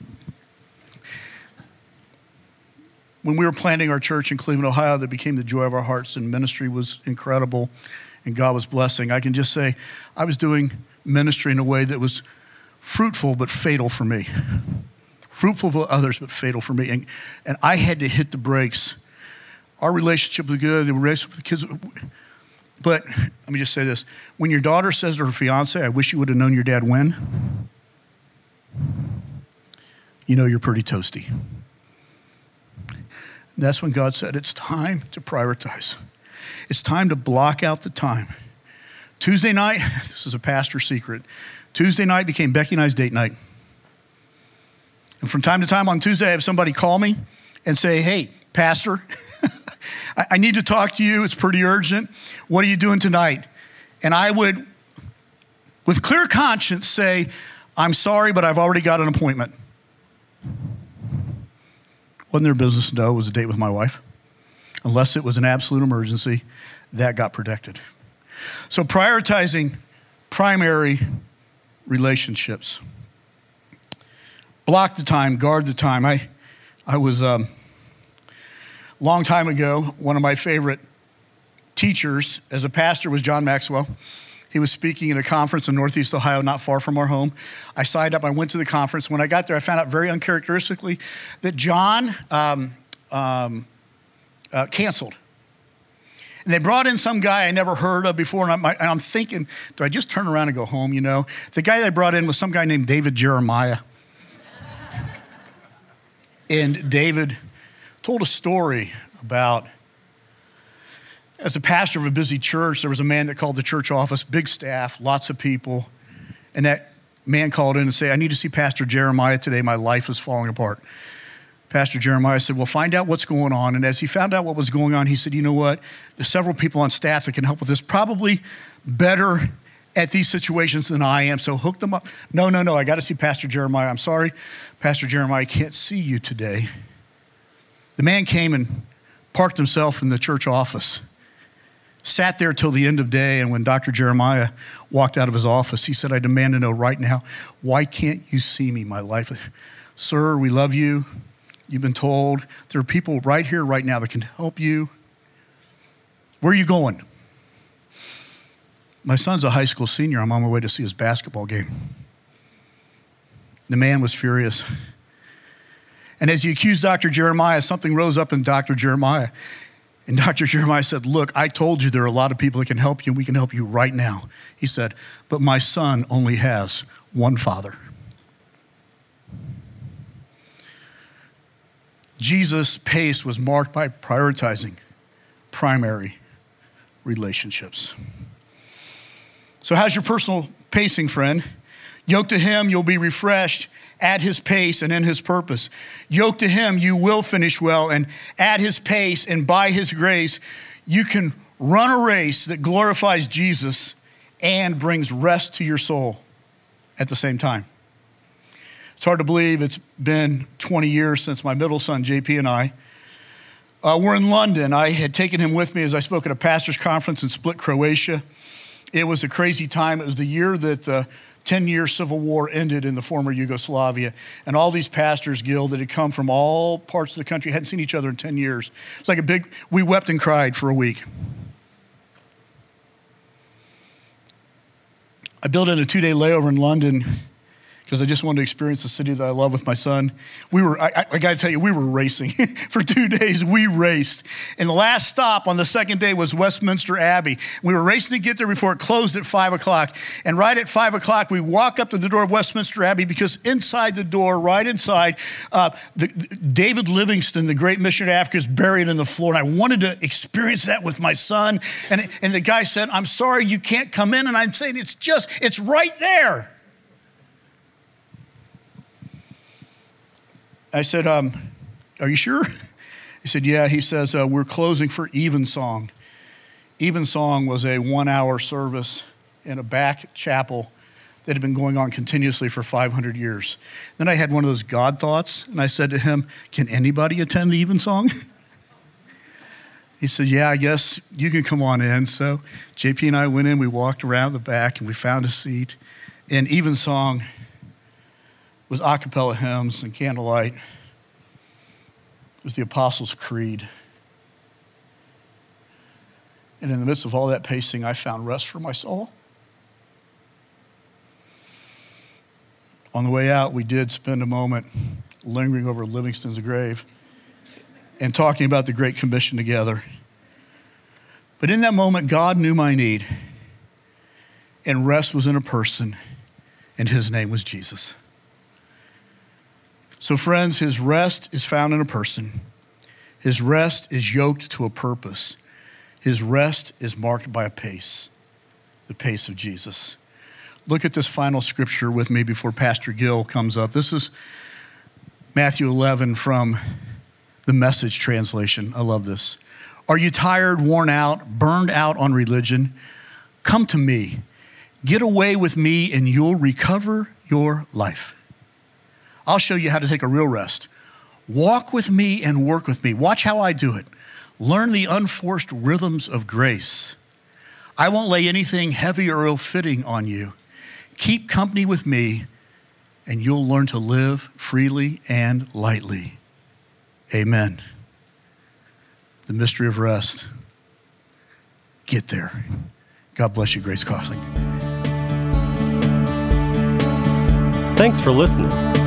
when 3.23 3.35
we 3.35 3.47
were 3.47 3.51
planting 3.51 3.89
our 3.89 3.99
church 3.99 4.31
in 4.31 4.37
Cleveland, 4.37 4.67
Ohio, 4.67 4.97
that 4.97 5.09
became 5.09 5.37
the 5.37 5.43
joy 5.43 5.63
of 5.63 5.73
our 5.73 5.81
hearts, 5.81 6.17
and 6.17 6.29
ministry 6.29 6.69
was 6.69 6.99
incredible, 7.05 7.71
and 8.25 8.35
God 8.35 8.53
was 8.53 8.67
blessing. 8.67 9.09
I 9.09 9.21
can 9.21 9.33
just 9.33 9.51
say 9.51 9.75
I 10.15 10.25
was 10.25 10.37
doing 10.37 10.71
ministry 11.03 11.51
in 11.51 11.57
a 11.57 11.63
way 11.63 11.83
that 11.83 11.99
was 11.99 12.21
fruitful 12.87 13.35
but 13.35 13.49
fatal 13.49 13.89
for 13.89 14.05
me. 14.05 14.25
Fruitful 15.27 15.71
for 15.71 15.91
others, 15.91 16.19
but 16.19 16.31
fatal 16.31 16.61
for 16.61 16.73
me. 16.73 16.89
And, 16.89 17.05
and 17.45 17.57
I 17.61 17.75
had 17.75 17.99
to 17.99 18.07
hit 18.07 18.31
the 18.31 18.37
brakes. 18.37 18.95
Our 19.81 19.91
relationship 19.91 20.47
was 20.49 20.57
good, 20.57 20.87
the 20.87 20.93
relationship 20.93 21.35
with 21.35 21.37
the 21.37 21.43
kids. 21.43 21.65
But 22.81 23.05
let 23.05 23.49
me 23.49 23.59
just 23.59 23.73
say 23.73 23.83
this 23.83 24.05
when 24.37 24.49
your 24.49 24.61
daughter 24.61 24.93
says 24.93 25.17
to 25.17 25.25
her 25.25 25.31
fiance, 25.33 25.79
I 25.83 25.89
wish 25.89 26.13
you 26.13 26.19
would 26.19 26.29
have 26.29 26.37
known 26.37 26.53
your 26.53 26.63
dad 26.63 26.87
when, 26.87 27.69
you 30.25 30.37
know 30.37 30.45
you're 30.45 30.57
pretty 30.57 30.81
toasty. 30.81 31.29
And 32.89 33.03
that's 33.57 33.81
when 33.81 33.91
God 33.91 34.15
said, 34.15 34.35
It's 34.37 34.53
time 34.53 35.03
to 35.11 35.19
prioritize. 35.19 35.97
It's 36.69 36.81
time 36.81 37.09
to 37.09 37.17
block 37.17 37.63
out 37.63 37.81
the 37.81 37.89
time. 37.89 38.27
Tuesday 39.19 39.51
night, 39.51 39.79
this 40.07 40.25
is 40.25 40.33
a 40.33 40.39
pastor 40.39 40.79
secret. 40.79 41.23
Tuesday 41.77 42.05
night 42.05 42.25
became 42.25 42.51
Becky 42.51 42.73
and 42.73 42.81
I's 42.81 42.95
date 42.95 43.13
night. 43.13 43.33
And 45.21 45.29
from 45.29 45.43
time 45.43 45.61
to 45.61 45.67
time 45.67 45.87
on 45.87 45.99
Tuesday, 45.99 46.25
I 46.25 46.31
have 46.31 46.43
somebody 46.43 46.73
call 46.73 46.97
me 46.97 47.15
and 47.67 47.77
say, 47.77 48.01
Hey, 48.01 48.31
Pastor, 48.51 48.99
I 50.31 50.39
need 50.39 50.55
to 50.55 50.63
talk 50.63 50.93
to 50.93 51.03
you. 51.03 51.23
It's 51.23 51.35
pretty 51.35 51.63
urgent. 51.63 52.09
What 52.47 52.65
are 52.65 52.67
you 52.67 52.77
doing 52.77 52.97
tonight? 52.97 53.45
And 54.01 54.15
I 54.15 54.31
would, 54.31 54.65
with 55.85 56.01
clear 56.01 56.25
conscience, 56.25 56.87
say, 56.87 57.27
I'm 57.77 57.93
sorry, 57.93 58.33
but 58.33 58.43
I've 58.43 58.57
already 58.57 58.81
got 58.81 58.99
an 58.99 59.07
appointment. 59.07 59.53
Wasn't 62.31 62.43
their 62.43 62.55
business 62.55 62.91
know 62.91 63.11
it 63.11 63.13
was 63.13 63.27
a 63.27 63.31
date 63.31 63.45
with 63.45 63.59
my 63.59 63.69
wife. 63.69 64.01
Unless 64.83 65.15
it 65.15 65.23
was 65.23 65.37
an 65.37 65.45
absolute 65.45 65.83
emergency, 65.83 66.41
that 66.93 67.15
got 67.15 67.33
protected. 67.33 67.79
So 68.67 68.83
prioritizing 68.83 69.75
primary 70.31 71.01
relationships. 71.87 72.79
Block 74.65 74.95
the 74.95 75.03
time, 75.03 75.37
guard 75.37 75.65
the 75.65 75.73
time. 75.73 76.05
I, 76.05 76.27
I 76.85 76.97
was, 76.97 77.23
um, 77.23 77.47
long 78.99 79.23
time 79.23 79.47
ago, 79.47 79.81
one 79.97 80.15
of 80.15 80.21
my 80.21 80.35
favorite 80.35 80.79
teachers 81.75 82.41
as 82.51 82.65
a 82.65 82.69
pastor 82.69 83.09
was 83.09 83.21
John 83.21 83.45
Maxwell. 83.45 83.87
He 84.51 84.59
was 84.59 84.71
speaking 84.71 85.11
at 85.11 85.17
a 85.17 85.23
conference 85.23 85.67
in 85.67 85.75
Northeast 85.75 86.13
Ohio, 86.13 86.41
not 86.41 86.61
far 86.61 86.79
from 86.79 86.97
our 86.97 87.07
home. 87.07 87.33
I 87.75 87.83
signed 87.83 88.15
up, 88.15 88.23
I 88.23 88.31
went 88.31 88.51
to 88.51 88.57
the 88.57 88.65
conference. 88.65 89.09
When 89.09 89.21
I 89.21 89.27
got 89.27 89.47
there, 89.47 89.55
I 89.55 89.59
found 89.59 89.79
out 89.79 89.87
very 89.89 90.09
uncharacteristically 90.09 90.99
that 91.41 91.55
John 91.55 92.11
um, 92.31 92.75
um, 93.11 93.67
uh, 94.51 94.65
canceled. 94.67 95.15
And 96.47 96.53
they 96.53 96.59
brought 96.59 96.87
in 96.87 96.97
some 96.97 97.19
guy 97.19 97.45
I 97.45 97.51
never 97.51 97.75
heard 97.75 98.05
of 98.05 98.15
before, 98.15 98.49
and 98.49 98.53
I'm, 98.53 98.63
and 98.63 98.89
I'm 98.89 98.99
thinking, 98.99 99.49
do 99.75 99.83
I 99.83 99.89
just 99.89 100.09
turn 100.09 100.27
around 100.27 100.47
and 100.47 100.55
go 100.55 100.63
home, 100.63 100.93
you 100.93 101.01
know? 101.01 101.25
The 101.51 101.61
guy 101.61 101.81
they 101.81 101.89
brought 101.89 102.15
in 102.15 102.25
was 102.25 102.37
some 102.37 102.51
guy 102.51 102.63
named 102.63 102.87
David 102.87 103.15
Jeremiah. 103.15 103.79
and 106.49 106.89
David 106.89 107.37
told 108.01 108.21
a 108.21 108.25
story 108.25 108.93
about 109.21 109.67
as 111.39 111.57
a 111.57 111.59
pastor 111.59 111.99
of 111.99 112.05
a 112.05 112.11
busy 112.11 112.37
church, 112.37 112.81
there 112.81 112.89
was 112.89 113.01
a 113.01 113.03
man 113.03 113.27
that 113.27 113.35
called 113.35 113.57
the 113.57 113.61
church 113.61 113.91
office, 113.91 114.23
big 114.23 114.47
staff, 114.47 115.01
lots 115.01 115.29
of 115.29 115.37
people. 115.37 115.89
And 116.55 116.65
that 116.65 116.93
man 117.25 117.51
called 117.51 117.75
in 117.75 117.81
and 117.81 117.93
said, 117.93 118.13
I 118.13 118.15
need 118.15 118.29
to 118.29 118.37
see 118.37 118.47
Pastor 118.47 118.85
Jeremiah 118.85 119.37
today. 119.37 119.61
My 119.61 119.75
life 119.75 120.07
is 120.07 120.17
falling 120.17 120.49
apart. 120.49 120.81
Pastor 121.69 121.99
Jeremiah 121.99 122.39
said, 122.39 122.55
Well, 122.55 122.65
find 122.65 122.95
out 122.95 123.07
what's 123.07 123.25
going 123.25 123.51
on. 123.51 123.75
And 123.75 123.85
as 123.85 123.99
he 123.99 124.07
found 124.07 124.33
out 124.33 124.45
what 124.45 124.55
was 124.55 124.69
going 124.69 124.93
on, 124.93 125.07
he 125.07 125.15
said, 125.15 125.33
You 125.33 125.41
know 125.41 125.53
what? 125.53 125.79
There's 126.15 126.29
several 126.29 126.55
people 126.55 126.81
on 126.81 126.89
staff 126.89 127.25
that 127.25 127.33
can 127.33 127.43
help 127.43 127.59
with 127.59 127.69
this, 127.69 127.81
probably 127.81 128.41
better 128.85 129.49
at 129.95 130.11
these 130.11 130.29
situations 130.29 130.87
than 130.87 131.01
I 131.01 131.23
am. 131.23 131.39
So 131.39 131.57
hook 131.57 131.79
them 131.79 131.93
up. 131.93 132.07
No, 132.31 132.49
no, 132.49 132.63
no. 132.63 132.75
I 132.75 132.83
got 132.83 132.95
to 132.95 133.01
see 133.01 133.15
Pastor 133.15 133.47
Jeremiah. 133.47 133.89
I'm 133.89 133.97
sorry, 133.97 134.31
Pastor 134.79 135.07
Jeremiah, 135.07 135.41
I 135.41 135.45
can't 135.45 135.75
see 135.75 135.99
you 135.99 136.19
today. 136.19 136.69
The 137.97 138.03
man 138.03 138.25
came 138.25 138.53
and 138.53 138.67
parked 139.33 139.57
himself 139.57 140.01
in 140.01 140.09
the 140.09 140.19
church 140.19 140.47
office, 140.47 141.01
sat 142.03 142.37
there 142.37 142.53
till 142.53 142.71
the 142.71 142.85
end 142.85 142.99
of 142.99 143.09
day. 143.09 143.41
And 143.41 143.51
when 143.51 143.63
Dr. 143.63 143.91
Jeremiah 143.91 144.49
walked 144.91 145.17
out 145.17 145.27
of 145.27 145.33
his 145.33 145.45
office, 145.45 145.85
he 145.85 145.93
said, 145.93 146.13
I 146.13 146.19
demand 146.19 146.53
to 146.53 146.59
know 146.59 146.71
right 146.71 146.99
now, 146.99 147.23
why 147.61 147.83
can't 147.83 148.21
you 148.31 148.39
see 148.39 148.71
me, 148.71 148.83
my 148.83 148.99
life? 148.99 149.51
Sir, 149.95 150.37
we 150.37 150.49
love 150.49 150.75
you. 150.75 151.05
You've 151.69 151.81
been 151.81 151.93
told 151.93 152.45
there 152.69 152.79
are 152.79 152.83
people 152.83 153.19
right 153.21 153.45
here, 153.45 153.65
right 153.65 153.83
now 153.83 153.99
that 153.99 154.09
can 154.09 154.21
help 154.21 154.59
you. 154.59 154.89
Where 156.39 156.51
are 156.51 156.55
you 156.55 156.65
going? 156.65 157.01
My 159.03 159.15
son's 159.15 159.43
a 159.43 159.49
high 159.49 159.65
school 159.65 159.87
senior. 159.87 160.19
I'm 160.19 160.31
on 160.31 160.41
my 160.41 160.47
way 160.47 160.59
to 160.59 160.69
see 160.69 160.83
his 160.83 160.93
basketball 160.93 161.45
game. 161.45 161.67
The 163.69 163.77
man 163.77 164.01
was 164.01 164.13
furious. 164.13 164.63
And 166.19 166.29
as 166.29 166.43
he 166.43 166.51
accused 166.51 166.81
Dr. 166.81 167.09
Jeremiah, 167.09 167.61
something 167.61 167.95
rose 167.95 168.17
up 168.17 168.33
in 168.33 168.43
Dr. 168.43 168.75
Jeremiah. 168.75 169.29
And 170.07 170.17
Dr. 170.17 170.45
Jeremiah 170.45 170.83
said, 170.83 171.05
Look, 171.05 171.31
I 171.35 171.47
told 171.49 171.83
you 171.83 171.89
there 171.89 172.03
are 172.03 172.05
a 172.05 172.11
lot 172.11 172.31
of 172.31 172.37
people 172.37 172.59
that 172.59 172.67
can 172.67 172.77
help 172.77 173.05
you, 173.05 173.11
and 173.11 173.17
we 173.17 173.25
can 173.25 173.35
help 173.35 173.53
you 173.53 173.65
right 173.65 173.93
now. 173.93 174.29
He 174.55 174.65
said, 174.67 174.93
But 175.27 175.41
my 175.41 175.59
son 175.59 176.05
only 176.09 176.37
has 176.37 176.85
one 177.13 177.35
father. 177.35 177.77
Jesus' 182.17 182.77
pace 182.77 183.23
was 183.23 183.37
marked 183.37 183.73
by 183.73 183.87
prioritizing 183.87 184.75
primary 185.51 186.17
relationships. 187.03 187.95
So, 189.61 189.75
how's 189.75 189.95
your 189.95 190.03
personal 190.03 190.47
pacing, 190.71 191.07
friend? 191.07 191.43
Yoke 192.05 192.29
to 192.29 192.37
him, 192.37 192.69
you'll 192.69 192.83
be 192.83 192.97
refreshed 192.97 193.67
at 193.99 194.21
his 194.21 194.39
pace 194.39 194.81
and 194.81 194.93
in 194.93 195.03
his 195.03 195.21
purpose. 195.21 195.69
Yoke 196.09 196.37
to 196.39 196.47
him, 196.47 196.77
you 196.77 196.95
will 196.95 197.21
finish 197.21 197.59
well, 197.61 197.89
and 197.89 198.07
at 198.37 198.59
his 198.59 198.79
pace 198.79 199.25
and 199.25 199.45
by 199.45 199.71
his 199.71 199.91
grace, 199.91 200.39
you 200.85 201.03
can 201.03 201.33
run 201.59 201.89
a 201.89 202.05
race 202.05 202.45
that 202.45 202.61
glorifies 202.61 203.27
Jesus 203.27 203.95
and 204.41 204.77
brings 204.77 205.11
rest 205.11 205.55
to 205.55 205.65
your 205.65 205.77
soul 205.77 206.19
at 206.99 207.09
the 207.09 207.15
same 207.15 207.37
time. 207.37 207.65
It's 208.97 209.05
hard 209.05 209.19
to 209.19 209.25
believe 209.25 209.61
it's 209.61 209.77
been 210.01 210.47
20 210.57 210.89
years 210.89 211.21
since 211.21 211.43
my 211.43 211.53
middle 211.53 211.77
son, 211.77 212.03
JP, 212.03 212.39
and 212.39 212.49
I 212.49 212.73
uh, 213.83 213.99
were 214.01 214.15
in 214.15 214.31
London. 214.31 214.73
I 214.73 214.89
had 214.89 215.13
taken 215.13 215.39
him 215.39 215.53
with 215.53 215.75
me 215.75 215.83
as 215.83 215.93
I 215.93 215.99
spoke 215.99 216.25
at 216.25 216.31
a 216.31 216.35
pastor's 216.35 216.77
conference 216.77 217.21
in 217.21 217.29
Split, 217.29 217.59
Croatia. 217.59 218.23
It 218.91 219.03
was 219.03 219.23
a 219.23 219.29
crazy 219.29 219.67
time. 219.67 220.01
It 220.01 220.07
was 220.07 220.15
the 220.15 220.25
year 220.25 220.57
that 220.57 220.81
the 220.81 221.07
10 221.43 221.67
year 221.67 221.85
civil 221.85 222.19
war 222.19 222.49
ended 222.51 222.85
in 222.85 222.95
the 222.95 223.03
former 223.03 223.31
Yugoslavia. 223.31 224.15
And 224.47 224.55
all 224.55 224.71
these 224.71 224.87
pastors, 224.87 225.43
guild 225.43 225.71
that 225.71 225.79
had 225.79 225.89
come 225.89 226.09
from 226.09 226.27
all 226.27 226.79
parts 226.79 227.15
of 227.15 227.19
the 227.19 227.29
country, 227.29 227.51
hadn't 227.51 227.65
seen 227.65 227.79
each 227.79 227.93
other 227.93 228.09
in 228.09 228.15
10 228.15 228.35
years. 228.35 228.71
It's 228.99 229.07
like 229.07 229.19
a 229.19 229.23
big, 229.23 229.47
we 229.69 229.83
wept 229.83 230.09
and 230.09 230.19
cried 230.19 230.55
for 230.55 230.71
a 230.71 230.73
week. 230.73 231.03
I 235.43 235.49
built 235.49 235.69
in 235.69 235.77
a 235.77 235.85
two 235.85 236.01
day 236.01 236.13
layover 236.13 236.49
in 236.49 236.55
London 236.55 237.05
because 237.87 238.01
I 238.01 238.05
just 238.05 238.21
wanted 238.21 238.39
to 238.39 238.41
experience 238.41 238.83
the 238.83 238.89
city 238.89 239.13
that 239.13 239.23
I 239.25 239.29
love 239.29 239.53
with 239.53 239.65
my 239.65 239.73
son. 239.73 240.11
We 240.51 240.61
were, 240.61 240.77
I, 240.77 241.05
I 241.09 241.19
got 241.19 241.31
to 241.31 241.37
tell 241.37 241.49
you, 241.49 241.57
we 241.57 241.71
were 241.71 241.89
racing. 241.89 242.31
For 242.69 242.83
two 242.83 243.07
days, 243.07 243.45
we 243.45 243.65
raced. 243.65 244.25
And 244.57 244.67
the 244.67 244.73
last 244.73 245.07
stop 245.07 245.47
on 245.47 245.55
the 245.55 245.63
second 245.63 246.01
day 246.01 246.13
was 246.13 246.35
Westminster 246.35 246.99
Abbey. 246.99 247.37
We 247.63 247.73
were 247.73 247.81
racing 247.81 248.17
to 248.17 248.21
get 248.21 248.37
there 248.37 248.47
before 248.47 248.73
it 248.73 248.79
closed 248.79 249.15
at 249.15 249.25
five 249.25 249.53
o'clock. 249.53 249.95
And 250.25 250.37
right 250.37 250.57
at 250.57 250.67
five 250.67 250.95
o'clock, 250.95 251.31
we 251.31 251.39
walk 251.39 251.79
up 251.79 251.91
to 251.91 251.97
the 251.97 252.09
door 252.09 252.23
of 252.23 252.29
Westminster 252.29 252.83
Abbey 252.83 253.05
because 253.05 253.37
inside 253.45 253.95
the 253.95 254.03
door, 254.03 254.37
right 254.37 254.67
inside, 254.67 255.15
uh, 255.53 255.69
the, 255.95 256.07
the, 256.07 256.35
David 256.35 256.89
Livingstone, 256.89 257.45
the 257.45 257.55
great 257.55 257.79
missionary 257.79 258.11
to 258.11 258.19
Africa, 258.19 258.35
is 258.35 258.47
buried 258.47 258.89
in 258.89 258.97
the 258.97 259.05
floor. 259.05 259.33
And 259.33 259.47
I 259.47 259.57
wanted 259.57 259.79
to 259.79 259.97
experience 260.01 260.65
that 260.65 260.83
with 260.83 260.99
my 260.99 261.13
son. 261.13 261.61
And, 261.89 262.09
and 262.21 262.33
the 262.33 262.41
guy 262.41 262.63
said, 262.63 262.89
I'm 262.89 263.05
sorry, 263.05 263.45
you 263.45 263.59
can't 263.59 263.93
come 263.93 264.13
in. 264.13 264.27
And 264.27 264.35
I'm 264.35 264.51
saying, 264.51 264.75
it's 264.75 264.93
just, 264.93 265.29
it's 265.41 265.57
right 265.57 265.97
there. 266.01 266.51
I 270.73 270.81
said, 270.81 271.07
um, 271.07 271.33
Are 271.99 272.09
you 272.09 272.15
sure? 272.15 272.43
He 273.23 273.29
said, 273.29 273.45
Yeah. 273.45 273.67
He 273.67 273.81
says, 273.81 274.15
uh, 274.15 274.25
We're 274.27 274.45
closing 274.45 274.87
for 274.87 275.09
Evensong. 275.13 275.91
Evensong 276.79 277.45
was 277.45 277.65
a 277.65 277.79
one 277.79 278.07
hour 278.07 278.39
service 278.39 279.03
in 279.43 279.59
a 279.59 279.63
back 279.63 280.13
chapel 280.13 280.71
that 281.25 281.33
had 281.33 281.41
been 281.41 281.53
going 281.53 281.77
on 281.77 281.91
continuously 281.91 282.47
for 282.47 282.63
500 282.63 283.17
years. 283.17 283.57
Then 283.97 284.07
I 284.07 284.15
had 284.15 284.31
one 284.31 284.45
of 284.45 284.49
those 284.49 284.63
God 284.63 284.97
thoughts, 284.99 285.45
and 285.47 285.59
I 285.59 285.67
said 285.67 285.89
to 285.89 285.97
him, 285.97 286.27
Can 286.51 286.69
anybody 286.69 287.19
attend 287.19 287.53
Evensong? 287.53 288.11
He 289.99 290.05
said, 290.05 290.27
Yeah, 290.27 290.49
I 290.49 290.57
guess 290.57 291.01
you 291.15 291.31
can 291.31 291.43
come 291.43 291.61
on 291.61 291.81
in. 291.81 292.05
So 292.05 292.41
JP 292.75 293.07
and 293.07 293.17
I 293.17 293.27
went 293.27 293.47
in, 293.47 293.57
we 293.57 293.67
walked 293.67 294.03
around 294.03 294.33
the 294.33 294.39
back, 294.39 294.79
and 294.79 294.87
we 294.87 294.93
found 294.93 295.25
a 295.25 295.29
seat. 295.29 295.75
And 296.29 296.47
Evensong 296.51 297.23
was 298.69 298.81
a 298.81 298.97
cappella 298.97 299.35
hymns 299.35 299.83
and 299.83 299.93
candlelight. 299.93 300.53
It 300.53 302.43
was 302.43 302.55
the 302.55 302.63
Apostles' 302.63 303.13
Creed. 303.13 303.67
And 306.61 306.71
in 306.71 306.79
the 306.79 306.85
midst 306.85 307.05
of 307.05 307.13
all 307.13 307.27
that 307.27 307.43
pacing, 307.43 307.83
I 307.83 307.93
found 307.93 308.25
rest 308.25 308.47
for 308.47 308.59
my 308.59 308.71
soul. 308.71 309.11
On 312.93 313.03
the 313.03 313.09
way 313.09 313.29
out, 313.29 313.53
we 313.53 313.63
did 313.63 313.91
spend 313.91 314.23
a 314.23 314.25
moment 314.25 314.65
lingering 315.23 315.67
over 315.67 315.85
Livingstone's 315.85 316.39
grave 316.39 316.83
and 317.99 318.13
talking 318.13 318.45
about 318.45 318.65
the 318.65 318.73
Great 318.73 318.95
Commission 318.95 319.37
together. 319.37 319.83
But 321.39 321.51
in 321.51 321.61
that 321.61 321.73
moment, 321.73 322.07
God 322.07 322.37
knew 322.37 322.55
my 322.55 322.73
need, 322.73 323.05
and 324.65 324.87
rest 324.87 325.13
was 325.13 325.27
in 325.27 325.35
a 325.35 325.41
person, 325.41 325.95
and 326.77 326.89
his 326.89 327.11
name 327.11 327.29
was 327.29 327.43
Jesus. 327.43 327.93
So, 329.99 330.15
friends, 330.15 330.59
his 330.59 330.79
rest 330.79 331.33
is 331.33 331.43
found 331.43 331.73
in 331.73 331.81
a 331.81 331.85
person. 331.85 332.41
His 333.19 333.41
rest 333.41 333.91
is 333.91 334.13
yoked 334.13 334.51
to 334.51 334.65
a 334.65 334.69
purpose. 334.69 335.37
His 335.99 336.21
rest 336.21 336.73
is 336.79 336.95
marked 336.95 337.31
by 337.31 337.45
a 337.45 337.49
pace, 337.49 338.09
the 338.87 338.93
pace 338.93 339.27
of 339.27 339.35
Jesus. 339.35 339.97
Look 340.67 340.85
at 340.85 340.93
this 340.93 341.07
final 341.07 341.41
scripture 341.41 341.89
with 341.89 342.09
me 342.09 342.23
before 342.23 342.51
Pastor 342.51 342.91
Gill 342.91 343.23
comes 343.23 343.57
up. 343.57 343.71
This 343.71 343.91
is 343.91 344.11
Matthew 345.33 345.67
11 345.69 346.15
from 346.15 346.57
the 347.45 347.53
message 347.53 347.99
translation. 347.99 348.73
I 348.75 348.81
love 348.81 349.05
this. 349.05 349.37
Are 349.89 349.97
you 349.97 350.11
tired, 350.11 350.61
worn 350.61 350.89
out, 350.89 351.39
burned 351.39 351.71
out 351.71 351.97
on 351.97 352.13
religion? 352.13 352.73
Come 353.43 353.65
to 353.67 353.77
me. 353.77 354.19
Get 354.83 355.01
away 355.01 355.35
with 355.35 355.57
me, 355.57 355.91
and 355.93 356.07
you'll 356.07 356.35
recover 356.35 357.09
your 357.29 357.65
life. 357.73 358.13
I'll 359.27 359.37
show 359.37 359.55
you 359.55 359.69
how 359.69 359.79
to 359.79 359.87
take 359.87 360.01
a 360.01 360.07
real 360.07 360.27
rest. 360.27 360.69
Walk 361.27 361.73
with 361.73 361.91
me 361.91 362.23
and 362.23 362.47
work 362.47 362.65
with 362.65 362.83
me. 362.83 362.93
Watch 362.93 363.23
how 363.23 363.39
I 363.39 363.51
do 363.51 363.75
it. 363.75 363.85
Learn 364.39 364.71
the 364.71 364.85
unforced 364.89 365.51
rhythms 365.51 366.07
of 366.07 366.25
grace. 366.25 366.95
I 367.77 367.89
won't 367.89 368.09
lay 368.09 368.27
anything 368.27 368.71
heavy 368.71 369.11
or 369.11 369.25
ill 369.25 369.37
fitting 369.37 369.83
on 369.83 370.07
you. 370.07 370.33
Keep 370.95 371.27
company 371.27 371.65
with 371.65 371.85
me, 371.85 372.23
and 373.05 373.21
you'll 373.21 373.45
learn 373.45 373.67
to 373.67 373.77
live 373.77 374.21
freely 374.35 375.01
and 375.09 375.53
lightly. 375.53 376.17
Amen. 377.13 377.61
The 379.27 379.33
mystery 379.33 379.67
of 379.67 379.77
rest. 379.77 380.27
Get 381.85 382.07
there. 382.07 382.45
God 383.15 383.33
bless 383.33 383.55
you, 383.55 383.61
Grace 383.61 383.83
Crossing. 383.83 384.19
Thanks 387.75 387.99
for 387.99 388.11
listening. 388.11 388.86